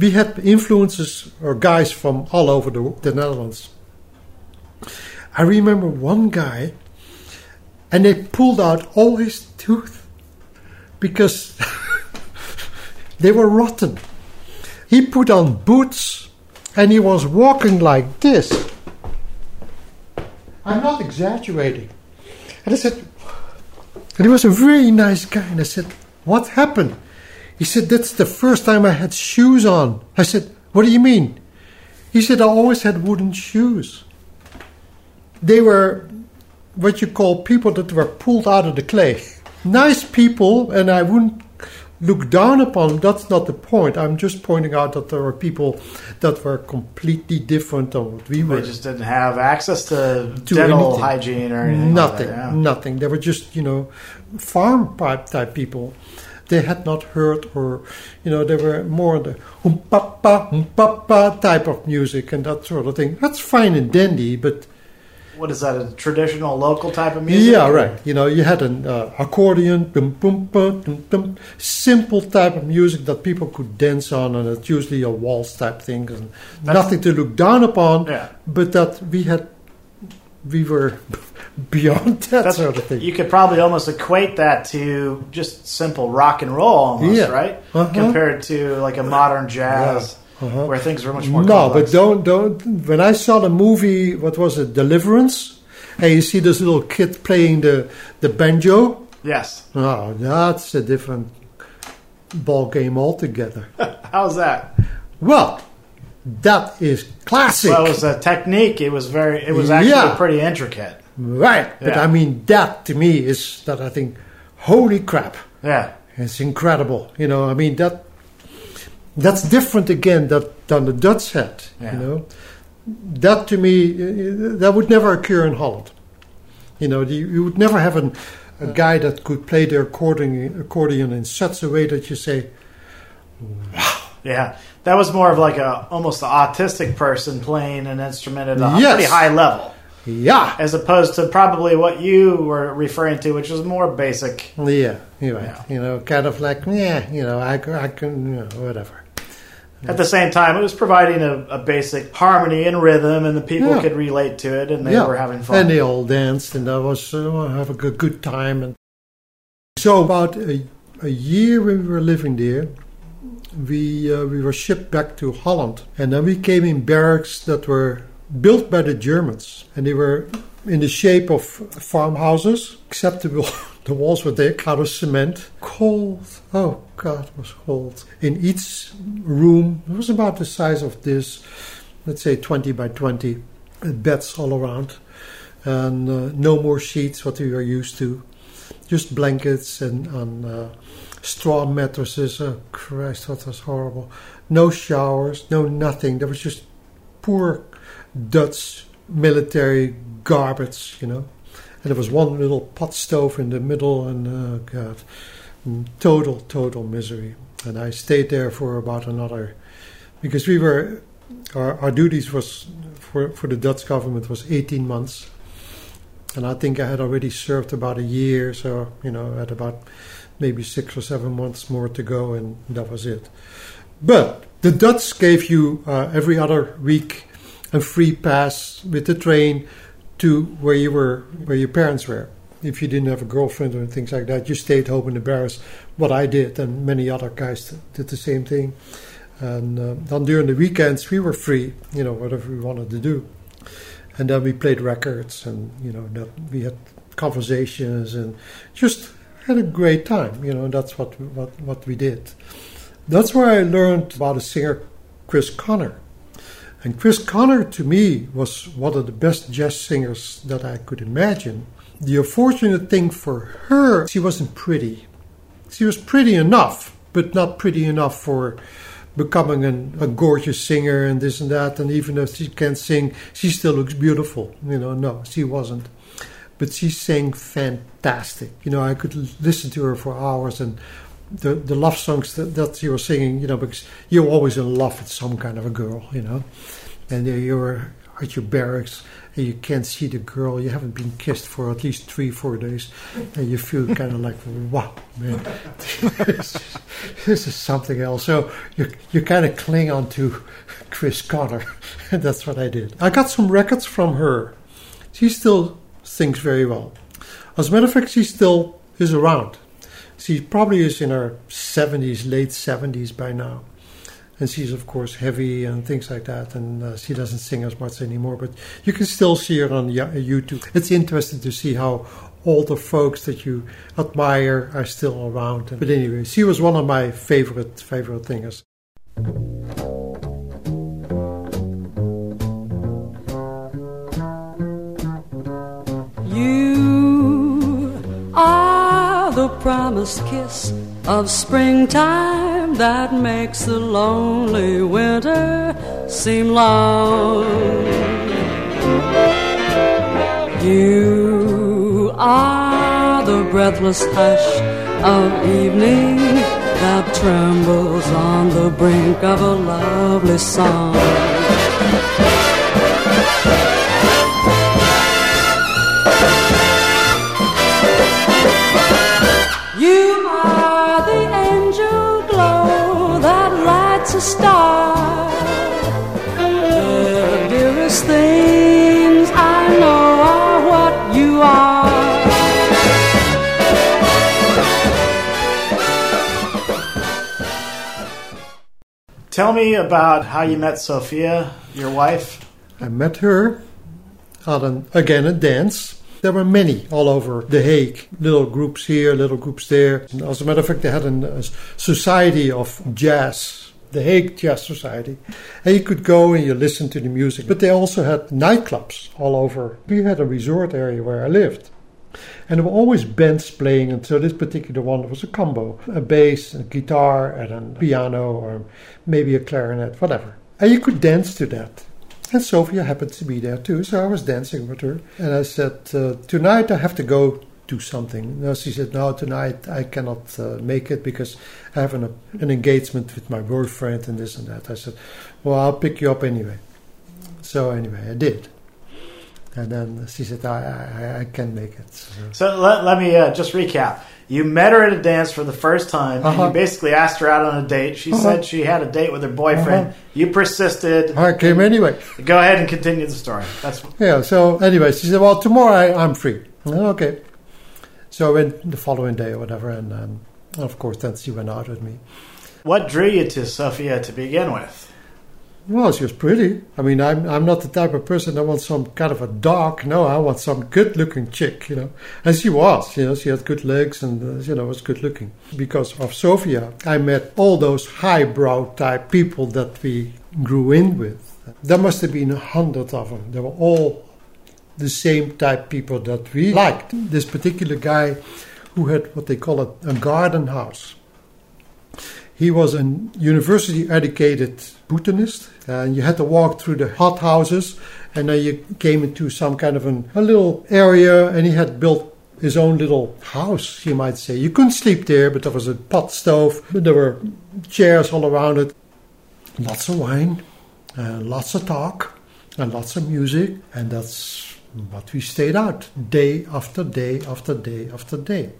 [0.00, 3.68] we had influences or guys from all over the, the Netherlands.
[5.36, 6.72] I remember one guy,
[7.90, 10.06] and they pulled out all his tooth
[10.98, 11.60] because
[13.18, 13.98] they were rotten.
[14.92, 16.28] He put on boots
[16.76, 18.52] and he was walking like this.
[20.66, 21.88] I'm not exaggerating.
[22.66, 23.02] And I said,
[24.18, 25.46] and he was a very nice guy.
[25.46, 25.86] And I said,
[26.26, 26.94] What happened?
[27.58, 30.04] He said, That's the first time I had shoes on.
[30.18, 31.40] I said, What do you mean?
[32.12, 34.04] He said, I always had wooden shoes.
[35.42, 36.06] They were
[36.74, 39.22] what you call people that were pulled out of the clay
[39.64, 41.42] nice people, and I wouldn't
[42.02, 42.98] look down upon them.
[42.98, 43.96] That's not the point.
[43.96, 45.80] I'm just pointing out that there were people
[46.20, 48.60] that were completely different than what we were.
[48.60, 51.00] They just didn't have access to, to dental anything.
[51.00, 51.94] hygiene or anything.
[51.94, 52.60] Nothing, like that, yeah.
[52.60, 52.96] nothing.
[52.98, 53.88] They were just, you know,
[54.36, 55.94] farm pipe type people.
[56.48, 57.82] They had not heard, or
[58.24, 62.66] you know, they were more the hum papa hum papa type of music and that
[62.66, 63.16] sort of thing.
[63.20, 64.66] That's fine and dandy, but
[65.42, 65.74] what is that?
[65.74, 67.52] A traditional local type of music?
[67.52, 68.00] Yeah, right.
[68.06, 73.06] You know, you had an uh, accordion, boom, boom, boom, boom, simple type of music
[73.06, 76.30] that people could dance on, and it's usually a waltz type thing, and
[76.62, 78.06] That's nothing to look down upon.
[78.06, 78.28] Yeah.
[78.46, 79.48] But that we had,
[80.48, 81.00] we were
[81.70, 83.00] beyond that That's, sort of thing.
[83.00, 87.26] You could probably almost equate that to just simple rock and roll, almost, yeah.
[87.26, 87.54] right?
[87.74, 87.92] Uh-huh.
[87.92, 90.12] Compared to like a modern jazz.
[90.12, 90.66] Yeah uh-huh.
[90.66, 91.42] where things are much more.
[91.42, 91.92] No, complex.
[91.92, 92.86] but don't don't.
[92.86, 95.60] When I saw the movie, what was it, Deliverance,
[95.98, 97.88] and you see this little kid playing the
[98.20, 99.06] the banjo.
[99.22, 99.68] Yes.
[99.74, 101.28] Oh, that's a different
[102.34, 103.68] ball game altogether.
[104.12, 104.74] How's that?
[105.20, 105.62] Well,
[106.42, 107.70] that is classic.
[107.70, 108.80] Well, it was a technique.
[108.80, 109.46] It was very.
[109.46, 110.16] It was actually yeah.
[110.16, 110.98] pretty intricate.
[111.16, 111.76] Right, yeah.
[111.80, 114.16] but I mean that to me is that I think,
[114.56, 115.36] holy crap.
[115.62, 115.92] Yeah.
[116.16, 117.12] It's incredible.
[117.16, 118.04] You know, I mean that
[119.16, 121.64] that's different again that, than the Dutch had.
[121.80, 121.92] Yeah.
[121.92, 122.26] You know,
[122.86, 125.90] that to me uh, uh, that would never occur in Holland.
[126.78, 128.12] You know, you, you would never have an,
[128.60, 132.50] a guy that could play the accordion, accordion in such a way that you say,
[133.40, 138.48] "Wow." Yeah, that was more of like a almost an autistic person playing an instrument
[138.48, 138.94] at a yes.
[138.94, 139.74] pretty high level.
[140.04, 140.56] Yeah.
[140.58, 144.52] As opposed to probably what you were referring to, which was more basic.
[144.58, 145.44] Yeah, you're right.
[145.44, 145.64] Yeah.
[145.68, 149.01] You know, kind of like, yeah, you know, I, I can, you know, whatever.
[149.88, 153.40] At the same time, it was providing a, a basic harmony and rhythm, and the
[153.40, 153.82] people Yeah.
[153.82, 155.06] could relate to it, and they Yeah.
[155.06, 155.56] were having fun.
[155.56, 158.62] And they all danced, and I was uh, have a good, time.
[158.62, 158.74] And
[159.78, 160.62] so, about a,
[161.02, 162.68] a year when we were living there,
[163.68, 167.66] we uh, we were shipped back to Holland, and then we came in barracks that
[167.66, 168.02] were
[168.40, 170.28] built by the Germans, and they were
[170.66, 173.28] in the shape of farmhouses, except the,
[173.84, 176.24] the walls were thick, out of cement, cold.
[176.54, 178.04] Oh God, it was cold.
[178.20, 178.92] In each
[179.22, 181.42] room, it was about the size of this,
[182.06, 183.42] let's say 20 by 20,
[183.82, 184.96] uh, beds all around,
[185.64, 188.22] and uh, no more sheets, what we were used to,
[188.86, 190.68] just blankets and, and uh,
[191.22, 192.40] straw mattresses.
[192.40, 194.10] Oh Christ, that was horrible.
[194.48, 196.18] No showers, no nothing.
[196.18, 196.64] There was just
[197.22, 197.64] poor
[198.28, 199.94] Dutch military
[200.24, 201.24] garbage, you know.
[201.82, 205.02] And there was one little pot stove in the middle, and oh God,
[206.00, 207.34] total, total misery.
[207.64, 209.54] And I stayed there for about another,
[210.20, 211.02] because we were,
[211.54, 215.30] our, our duties was for, for the Dutch government was 18 months.
[216.34, 219.50] And I think I had already served about a year, so, you know, I had
[219.50, 219.82] about
[220.38, 223.28] maybe six or seven months more to go, and that was it.
[224.00, 227.26] But the Dutch gave you uh, every other week
[227.72, 229.68] a free pass with the train
[230.18, 232.28] to where you were, where your parents were.
[232.62, 235.20] If you didn't have a girlfriend or things like that, you stayed home in the
[235.20, 235.60] barracks.
[235.96, 238.74] What I did, and many other guys did the same thing.
[239.40, 243.00] And uh, then during the weekends, we were free, you know, whatever we wanted to
[243.00, 243.26] do.
[244.16, 246.76] And then we played records, and you know, that we had
[247.16, 248.36] conversations, and
[248.74, 249.10] just
[249.46, 250.44] had a great time.
[250.44, 252.30] You know, that's what what what we did.
[253.08, 254.86] That's where I learned about a singer,
[255.26, 255.98] Chris Connor.
[256.84, 261.00] And Chris Connor, to me, was one of the best jazz singers that I could
[261.00, 261.66] imagine.
[262.00, 265.06] The unfortunate thing for her, she wasn't pretty.
[265.70, 268.56] She was pretty enough, but not pretty enough for
[269.16, 271.78] becoming an, a gorgeous singer and this and that.
[271.78, 274.54] And even if she can't sing, she still looks beautiful.
[274.66, 275.88] You know, no, she wasn't.
[276.58, 278.50] But she sang fantastic.
[278.64, 280.78] You know, I could listen to her for hours and
[281.32, 284.74] the, the love songs that, that she was singing, you know, because you're always in
[284.74, 286.44] love with some kind of a girl, you know.
[287.10, 289.02] And you're at your barracks
[289.34, 292.56] and you can't see the girl, you haven't been kissed for at least three, four
[292.56, 292.90] days,
[293.34, 294.36] and you feel kind of like,
[294.70, 295.42] wow, man,
[296.18, 296.78] this,
[297.24, 298.24] this is something else.
[298.24, 300.42] So you, you kind of cling on to
[300.90, 301.64] Chris Connor,
[302.10, 302.94] and that's what I did.
[303.00, 304.54] I got some records from her.
[305.12, 306.92] She still sings very well.
[307.56, 309.56] As a matter of fact, she still is around.
[310.22, 313.64] She probably is in her 70s, late 70s by now.
[314.38, 316.54] And she's of course heavy and things like that.
[316.54, 318.36] And uh, she doesn't sing as much anymore.
[318.36, 318.50] But
[318.84, 320.68] you can still see her on youtube.
[320.74, 322.06] It's interesting to see how
[322.44, 323.66] all the folks that you
[323.98, 325.76] admire are still around.
[325.78, 328.64] But anyway she was one of my favorite favorite singers
[339.62, 340.72] promised kiss
[341.06, 345.72] of springtime that makes the lonely winter
[346.08, 347.46] seem long.
[350.64, 354.48] You are the breathless hush
[355.04, 356.16] of evening
[356.82, 360.96] that trembles on the brink of a lovely song.
[389.32, 392.46] Tell me about how you met Sophia, your wife.
[392.78, 393.62] I met her
[394.46, 396.02] at an, again a dance.
[396.20, 400.06] There were many all over The Hague, little groups here, little groups there.
[400.12, 401.42] And as a matter of fact, they had a
[401.78, 405.16] society of jazz the Hague Jazz Society.
[405.64, 407.46] And you could go and you listen to the music.
[407.46, 409.78] But they also had nightclubs all over.
[409.86, 411.70] We had a resort area where I lived.
[412.48, 416.00] And there were always bands playing, and so this particular one was a combo a
[416.00, 418.64] bass, a guitar, and a piano, or
[419.06, 420.36] maybe a clarinet, whatever.
[420.60, 421.84] And you could dance to that.
[422.32, 425.00] And Sophia happened to be there too, so I was dancing with her.
[425.18, 428.40] And I said, uh, Tonight I have to go do something.
[428.40, 431.36] No, she said, no, tonight I cannot uh, make it because
[431.74, 434.70] I have an, an engagement with my boyfriend and this and that.
[434.70, 434.94] I said,
[435.42, 436.58] well, I'll pick you up anyway.
[437.40, 438.48] So anyway, I did.
[439.54, 441.92] And then she said, I, I, I can make it.
[441.92, 444.00] So, so let, let me uh, just recap.
[444.28, 446.28] You met her at a dance for the first time, uh-huh.
[446.28, 446.52] and you uh-huh.
[446.52, 447.98] basically asked her out on a date.
[447.98, 448.22] She uh-huh.
[448.22, 449.88] said she had a date with her boyfriend.
[449.88, 449.98] Uh-huh.
[450.14, 451.18] You persisted.
[451.18, 452.00] I came anyway.
[452.24, 453.44] Go ahead and continue the story.
[453.60, 454.22] That's yeah.
[454.22, 457.20] So anyway, she said, "Well, tomorrow I, am free." okay.
[458.08, 460.20] So I went the following day or whatever, and um,
[460.56, 461.98] of course then she went out with me.
[462.62, 464.91] What drew you to Sophia to begin with?
[465.68, 466.60] Well, she was pretty.
[466.76, 469.28] I mean, I'm I'm not the type of person that wants some kind of a
[469.28, 469.86] dark.
[469.86, 471.90] No, I want some good-looking chick, you know.
[472.24, 475.30] And she was, you know, she had good legs and uh, you know was good-looking.
[475.56, 481.20] Because of Sophia, I met all those highbrow type people that we grew in with.
[481.62, 483.30] There must have been a hundred of them.
[483.30, 484.04] They were all
[484.78, 486.90] the same type people that we liked.
[486.92, 488.16] This particular guy
[488.74, 490.96] who had what they call a, a garden house.
[492.34, 492.82] He was a
[493.18, 497.78] university educated botanist, and you had to walk through the hot houses,
[498.14, 501.80] and then you came into some kind of an, a little area, and he had
[501.80, 502.08] built
[502.40, 504.34] his own little house, you might say.
[504.36, 507.20] You couldn't sleep there, but there was a pot stove, there were
[507.68, 508.74] chairs all around it,
[509.58, 510.42] lots of wine,
[510.96, 512.18] lots of talk,
[512.58, 514.56] and lots of music, and that's
[514.90, 518.50] what we stayed out day after day after day after day.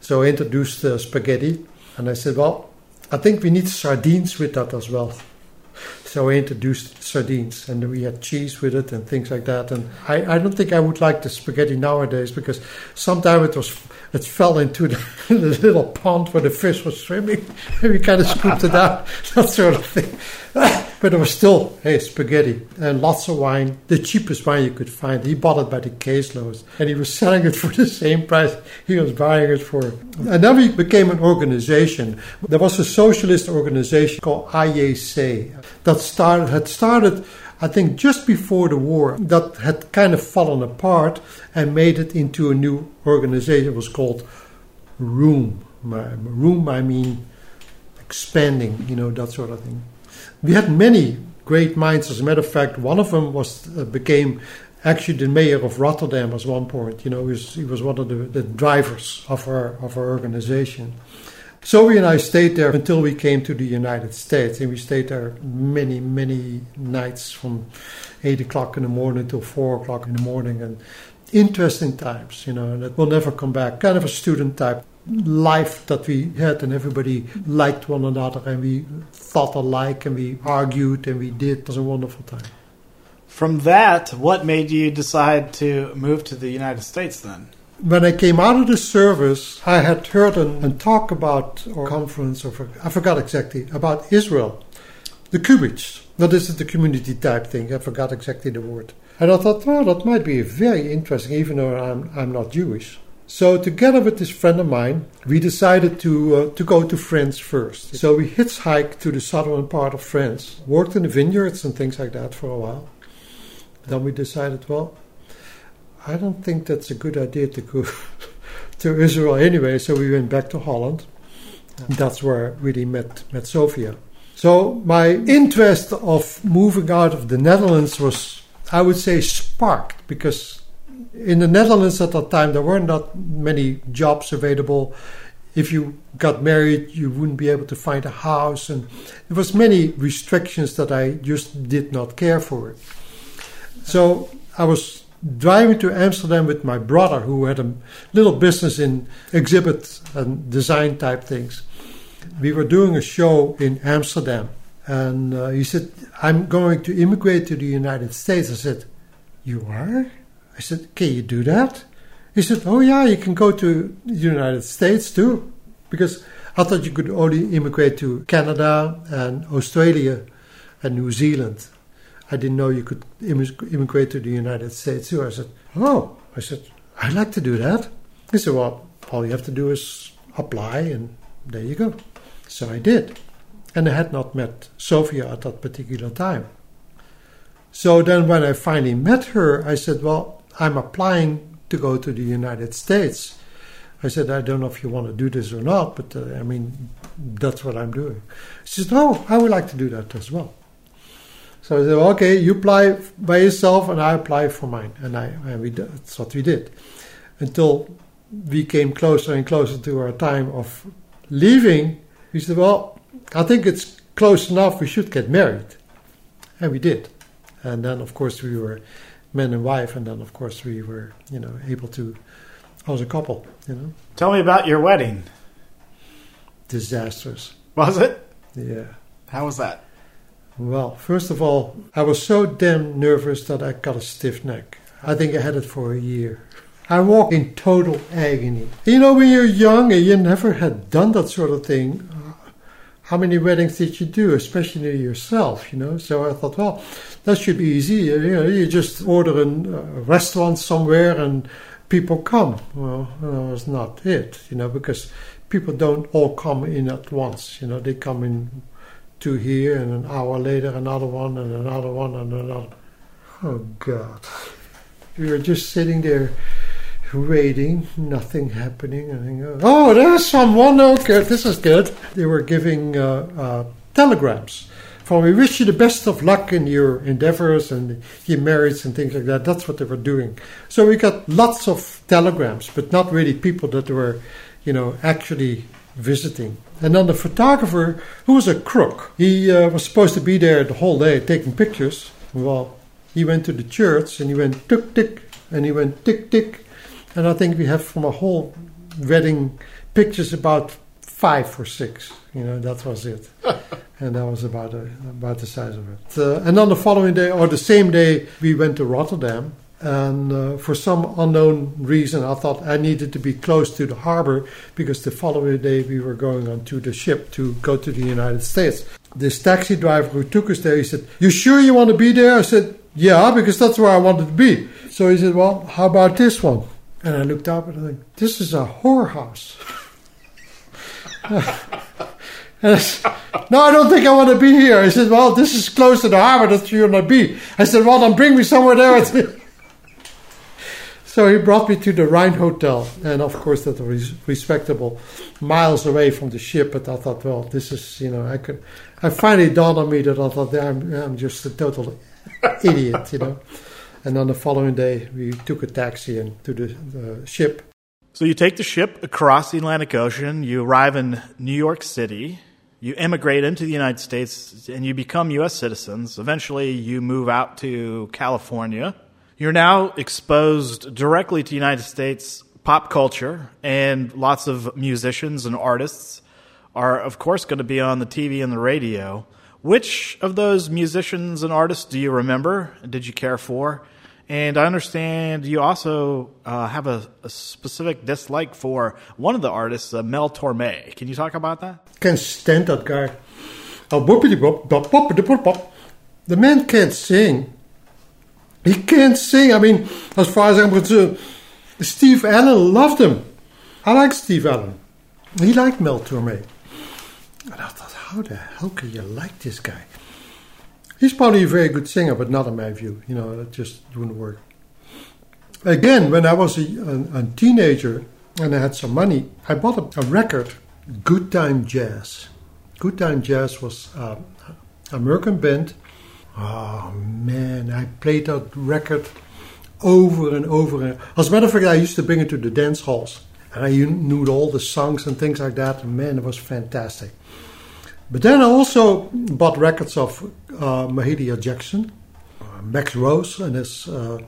[0.00, 2.70] So I introduced uh, spaghetti, and I said, Well,
[3.10, 5.12] I think we need sardines with that as well.
[6.08, 9.70] So I introduced sardines, and we had cheese with it and things like that.
[9.70, 12.62] And I, I don't think I would like the spaghetti nowadays because
[12.94, 13.78] sometimes it was
[14.14, 14.96] it fell into the,
[15.28, 17.44] the little pond where the fish was swimming,
[17.82, 20.87] and we kind of scooped it out, that sort of thing.
[21.00, 24.90] But it was still hey spaghetti and lots of wine, the cheapest wine you could
[24.90, 25.24] find.
[25.24, 28.56] He bought it by the caseloads, and he was selling it for the same price
[28.86, 29.86] he was buying it for.
[30.28, 32.20] And then we became an organization.
[32.46, 37.24] There was a socialist organization called IAC that started had started.
[37.60, 41.20] I think just before the war, that had kind of fallen apart
[41.56, 43.66] and made it into a new organization.
[43.66, 44.26] It was called
[44.98, 45.64] Room.
[45.82, 47.26] Room, I mean
[48.00, 49.82] expanding, you know, that sort of thing.
[50.42, 52.10] We had many great minds.
[52.10, 54.40] As a matter of fact, one of them was uh, became
[54.84, 57.04] actually the mayor of Rotterdam at one point.
[57.04, 60.10] You know, he was, he was one of the, the drivers of our of our
[60.10, 60.94] organization.
[61.62, 64.76] So we and I stayed there until we came to the United States, and we
[64.76, 67.66] stayed there many, many nights from
[68.22, 70.78] eight o'clock in the morning till four o'clock in the morning, and
[71.32, 73.80] interesting times, you know, that will never come back.
[73.80, 78.60] Kind of a student type life that we had, and everybody liked one another, and
[78.60, 81.58] we thought alike, and we argued, and we did.
[81.58, 82.50] It was a wonderful time.
[83.26, 87.48] From that, what made you decide to move to the United States then?
[87.80, 92.44] When I came out of the service, I had heard and talk about, or conference,
[92.44, 94.64] or I forgot exactly, about Israel,
[95.30, 96.02] the Kibbutz.
[96.18, 97.72] is the community type thing.
[97.72, 98.92] I forgot exactly the word.
[99.20, 102.98] And I thought, well, that might be very interesting, even though I'm, I'm not Jewish.
[103.30, 107.38] So, together with this friend of mine, we decided to uh, to go to France
[107.38, 107.94] first.
[107.94, 111.98] So we hitchhiked to the southern part of France, worked in the vineyards and things
[111.98, 112.88] like that for a while.
[113.86, 114.96] Then we decided, well,
[116.06, 117.84] I don't think that's a good idea to go
[118.78, 119.78] to Israel anyway.
[119.78, 121.04] So we went back to Holland.
[121.86, 123.96] That's where I really met met Sophia.
[124.36, 128.40] So my interest of moving out of the Netherlands was,
[128.72, 130.62] I would say, sparked because
[131.14, 134.94] in the Netherlands at that time, there were not many jobs available.
[135.54, 138.88] If you got married, you wouldn't be able to find a house, and
[139.28, 142.76] there was many restrictions that I just did not care for.
[143.84, 145.04] So I was
[145.36, 147.74] driving to Amsterdam with my brother, who had a
[148.12, 151.62] little business in exhibit and design type things.
[152.40, 154.50] We were doing a show in Amsterdam,
[154.86, 155.90] and uh, he said,
[156.22, 158.84] "I'm going to immigrate to the United States." I said,
[159.44, 160.10] "You are?"
[160.58, 161.84] I said, Can you do that?
[162.34, 165.52] He said, Oh, yeah, you can go to the United States too.
[165.88, 166.24] Because
[166.56, 170.26] I thought you could only immigrate to Canada and Australia
[170.82, 171.68] and New Zealand.
[172.30, 175.24] I didn't know you could immigrate to the United States too.
[175.24, 176.62] I said, Oh, I said,
[177.00, 177.88] I'd like to do that.
[178.32, 181.94] He said, Well, all you have to do is apply, and there you go.
[182.48, 183.18] So I did.
[183.74, 186.48] And I had not met Sophia at that particular time.
[187.70, 192.12] So then, when I finally met her, I said, Well, I'm applying to go to
[192.12, 193.38] the United States.
[194.02, 196.34] I said, I don't know if you want to do this or not, but uh,
[196.34, 198.22] I mean, that's what I'm doing.
[198.64, 200.54] She said, Oh, I would like to do that as well.
[201.62, 204.92] So I said, Okay, you apply by yourself, and I apply for mine.
[204.98, 206.70] And, I, and we, that's what we did.
[207.40, 207.88] Until
[208.30, 210.86] we came closer and closer to our time of
[211.30, 212.00] leaving,
[212.32, 213.00] we said, Well,
[213.34, 215.74] I think it's close enough, we should get married.
[216.60, 217.08] And we did.
[217.62, 218.80] And then, of course, we were
[219.32, 222.16] man and wife, and then of course we were, you know, able to
[222.86, 223.46] as a couple.
[223.66, 223.92] You know.
[224.16, 225.24] Tell me about your wedding.
[226.68, 227.54] Disastrous.
[227.74, 228.26] Was it?
[228.54, 228.86] Yeah.
[229.28, 229.84] How was that?
[230.58, 234.78] Well, first of all, I was so damn nervous that I got a stiff neck.
[235.02, 236.42] I think I had it for a year.
[236.90, 238.68] I walked in total agony.
[238.84, 242.50] You know, when you're young and you never had done that sort of thing, uh,
[243.02, 245.98] how many weddings did you do, especially yourself, you know?
[245.98, 246.82] So I thought, well,
[247.28, 248.04] that should be easy.
[248.04, 251.46] You know, you just order a restaurant somewhere and
[251.90, 252.56] people come.
[252.74, 255.12] Well, no, it's not it, you know, because
[255.50, 257.60] people don't all come in at once.
[257.60, 258.62] You know, they come in
[259.20, 262.74] two here and an hour later another one and another one and another.
[263.42, 264.20] Oh God.
[265.18, 266.32] We were just sitting there
[267.12, 269.10] waiting, nothing happening.
[269.10, 270.80] And oh, there's someone.
[270.80, 271.88] Okay, this is good.
[272.14, 274.70] They were giving uh, uh, telegrams
[275.08, 278.94] from we wish you the best of luck in your endeavors and your marriage and
[278.94, 279.42] things like that.
[279.42, 280.38] That's what they were doing.
[280.68, 284.20] So we got lots of telegrams, but not really people that were,
[284.66, 285.64] you know, actually
[285.96, 286.58] visiting.
[286.82, 290.62] And then the photographer, who was a crook, he uh, was supposed to be there
[290.62, 292.10] the whole day taking pictures.
[292.34, 292.76] Well,
[293.14, 296.66] he went to the church and he went tick tick and he went tick tick.
[297.16, 298.52] And I think we have from a whole
[299.00, 299.58] wedding
[299.94, 300.76] pictures about
[301.18, 302.12] five or six.
[302.32, 303.28] You know, that was it.
[303.98, 304.82] and that was about, a,
[305.18, 306.16] about the size of it.
[306.16, 309.52] Uh, and on the following day, or the same day, we went to Rotterdam.
[309.80, 313.96] And uh, for some unknown reason, I thought I needed to be close to the
[313.96, 314.46] harbor
[314.76, 318.42] because the following day we were going onto the ship to go to the United
[318.42, 318.84] States.
[319.16, 322.12] This taxi driver who took us there, he said, You sure you want to be
[322.12, 322.38] there?
[322.38, 324.68] I said, Yeah, because that's where I wanted to be.
[324.90, 326.62] So he said, Well, how about this one?
[327.02, 329.56] And I looked up and I think, This is a whorehouse.
[331.30, 331.40] no,
[332.62, 334.82] I don't think I want to be here.
[334.84, 336.48] He said, well, this is close to the harbor.
[336.48, 337.38] Where you want to be.
[337.58, 339.36] I said, well, then bring me somewhere there.
[341.18, 345.00] So he brought me to the Rhine Hotel, and of course that was respectable,
[345.40, 346.70] miles away from the ship.
[346.70, 348.62] But I thought, well, this is, you know, I could.
[349.02, 351.98] I finally dawned on me that I thought I'm, I'm just a total
[352.62, 353.40] idiot, you know.
[354.04, 357.68] And on the following day, we took a taxi and to the, the ship.
[358.18, 360.42] So you take the ship across the Atlantic Ocean.
[360.42, 362.40] You arrive in New York City.
[362.80, 365.54] You immigrate into the United States, and you become U.S.
[365.54, 366.18] citizens.
[366.18, 368.96] Eventually, you move out to California
[369.38, 376.22] you're now exposed directly to United States pop culture, and lots of musicians and artists
[376.74, 379.24] are, of course, going to be on the TV and the radio.
[379.62, 382.76] Which of those musicians and artists do you remember?
[382.82, 383.86] And did you care for?
[384.28, 389.50] And I understand you also uh, have a, a, specific dislike for one of the
[389.50, 390.94] artists, uh, Mel Torme.
[390.96, 391.88] Can you talk about that?
[391.98, 393.16] Can't stand that guy.
[396.26, 397.54] The man can't sing.
[398.64, 399.54] He can't sing.
[399.54, 401.18] I mean, as far as I'm concerned,
[401.80, 403.24] Steve Allen loved him.
[403.86, 404.78] I like Steve Allen.
[405.40, 406.44] He liked Mel Torme.
[407.44, 409.84] And I thought, how the hell can you like this guy?
[410.98, 413.02] He's probably a very good singer, but not in my view.
[413.06, 414.40] You know, it just wouldn't work.
[415.64, 418.04] Again, when I was a, a, a teenager
[418.40, 420.54] and I had some money, I bought a, a record,
[421.04, 422.28] Good Time Jazz.
[422.78, 424.24] Good Time Jazz was an
[424.92, 425.74] American band
[426.40, 429.08] Oh man, I played that record
[429.82, 430.84] over and over.
[430.84, 433.24] And as a matter of fact, I used to bring it to the dance halls,
[433.52, 435.84] and I knew all the songs and things like that.
[435.84, 437.10] Man, it was fantastic.
[438.10, 441.92] But then I also bought records of uh, Mahalia Jackson,
[442.40, 444.18] uh, Max Roach and his uh,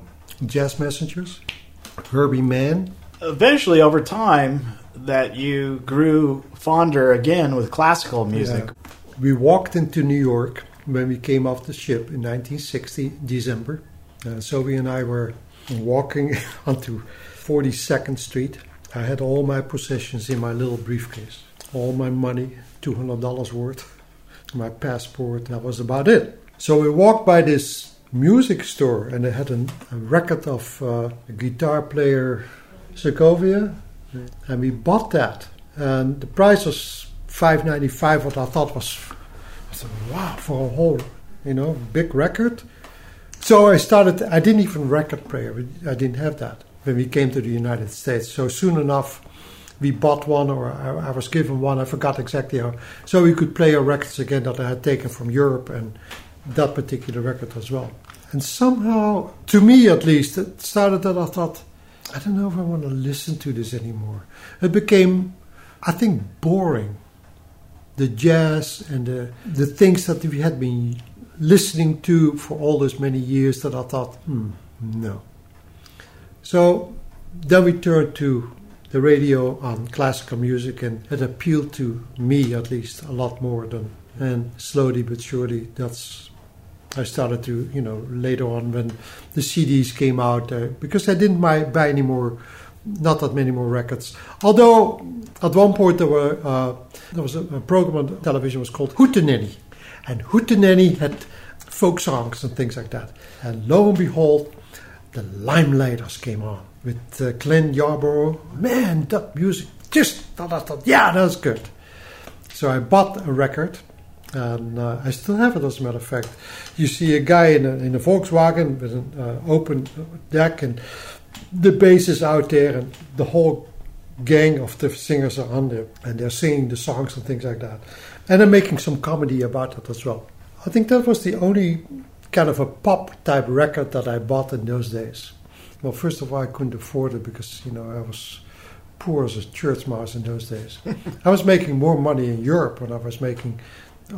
[0.45, 1.41] Jazz Messengers,
[2.11, 2.95] Herbie Mann.
[3.23, 8.65] Eventually, over time, that you grew fonder again with classical music.
[8.67, 8.93] Yeah.
[9.19, 13.83] We walked into New York when we came off the ship in 1960, December.
[14.27, 15.35] Uh, Sophie and I were
[15.71, 17.03] walking onto
[17.37, 18.59] 42nd Street.
[18.95, 21.43] I had all my possessions in my little briefcase,
[21.73, 24.01] all my money, $200 worth,
[24.55, 26.43] my passport, that was about it.
[26.59, 31.11] So we walked by this music store and they had a, a record of uh,
[31.29, 32.45] a guitar player
[32.95, 33.75] Segovia,
[34.49, 35.49] and we bought that.
[35.77, 38.99] And the price was 5.95, what I thought was
[39.71, 41.01] I said, wow, for a whole,
[41.45, 42.63] you know, big record.
[43.41, 47.31] So I started, I didn't even record player, I didn't have that when we came
[47.31, 48.31] to the United States.
[48.31, 49.23] So soon enough,
[49.81, 52.75] we bought one or I, I was given one, I forgot exactly how.
[53.07, 55.99] So we could play our records again that I had taken from Europe and
[56.47, 57.91] that particular record as well.
[58.33, 61.63] And somehow, to me at least, it started that I thought,
[62.15, 64.25] I don't know if I want to listen to this anymore.
[64.61, 65.35] It became,
[65.83, 66.97] I think, boring
[67.97, 71.03] the jazz and the, the things that we had been
[71.39, 74.51] listening to for all those many years that I thought, hmm,
[74.81, 75.23] no.
[76.43, 76.95] So
[77.35, 78.53] then we turned to
[78.91, 83.67] the radio on classical music, and it appealed to me at least a lot more
[83.67, 83.91] than.
[84.19, 86.31] And slowly but surely, that's
[86.97, 88.89] I started to, you know, later on when
[89.35, 92.39] the CDs came out, uh, because I didn't buy, buy any more
[92.85, 94.17] not that many more records.
[94.43, 95.07] Although
[95.43, 96.75] at one point there were uh,
[97.13, 99.57] there was a, a, program on television was called Hootenanny,
[100.09, 101.25] and Hootenanny had
[101.59, 103.13] folk songs and things like that.
[103.43, 104.55] And lo and behold,
[105.13, 108.55] the Limeliters came on with uh, Glenn Yarbrough.
[108.55, 111.61] Man, that music just thought I thought, yeah, that's good.
[112.53, 113.79] So I bought a record.
[114.33, 116.29] And uh, I still have it, as a matter of fact.
[116.77, 119.89] You see a guy in a, in a Volkswagen with an uh, open
[120.31, 120.81] deck, and
[121.53, 123.69] the bass is out there and the whole
[124.25, 127.61] gang of the singers are on there and they're singing the songs and things like
[127.61, 127.81] that.
[128.29, 130.27] And they're making some comedy about it as well.
[130.67, 131.85] I think that was the only
[132.33, 135.33] kind of a pop type record that I bought in those days.
[135.83, 138.41] Well, first of all, I couldn't afford it because you know I was
[138.99, 140.79] poor as a church mouse in those days.
[141.25, 143.61] I was making more money in Europe when I was making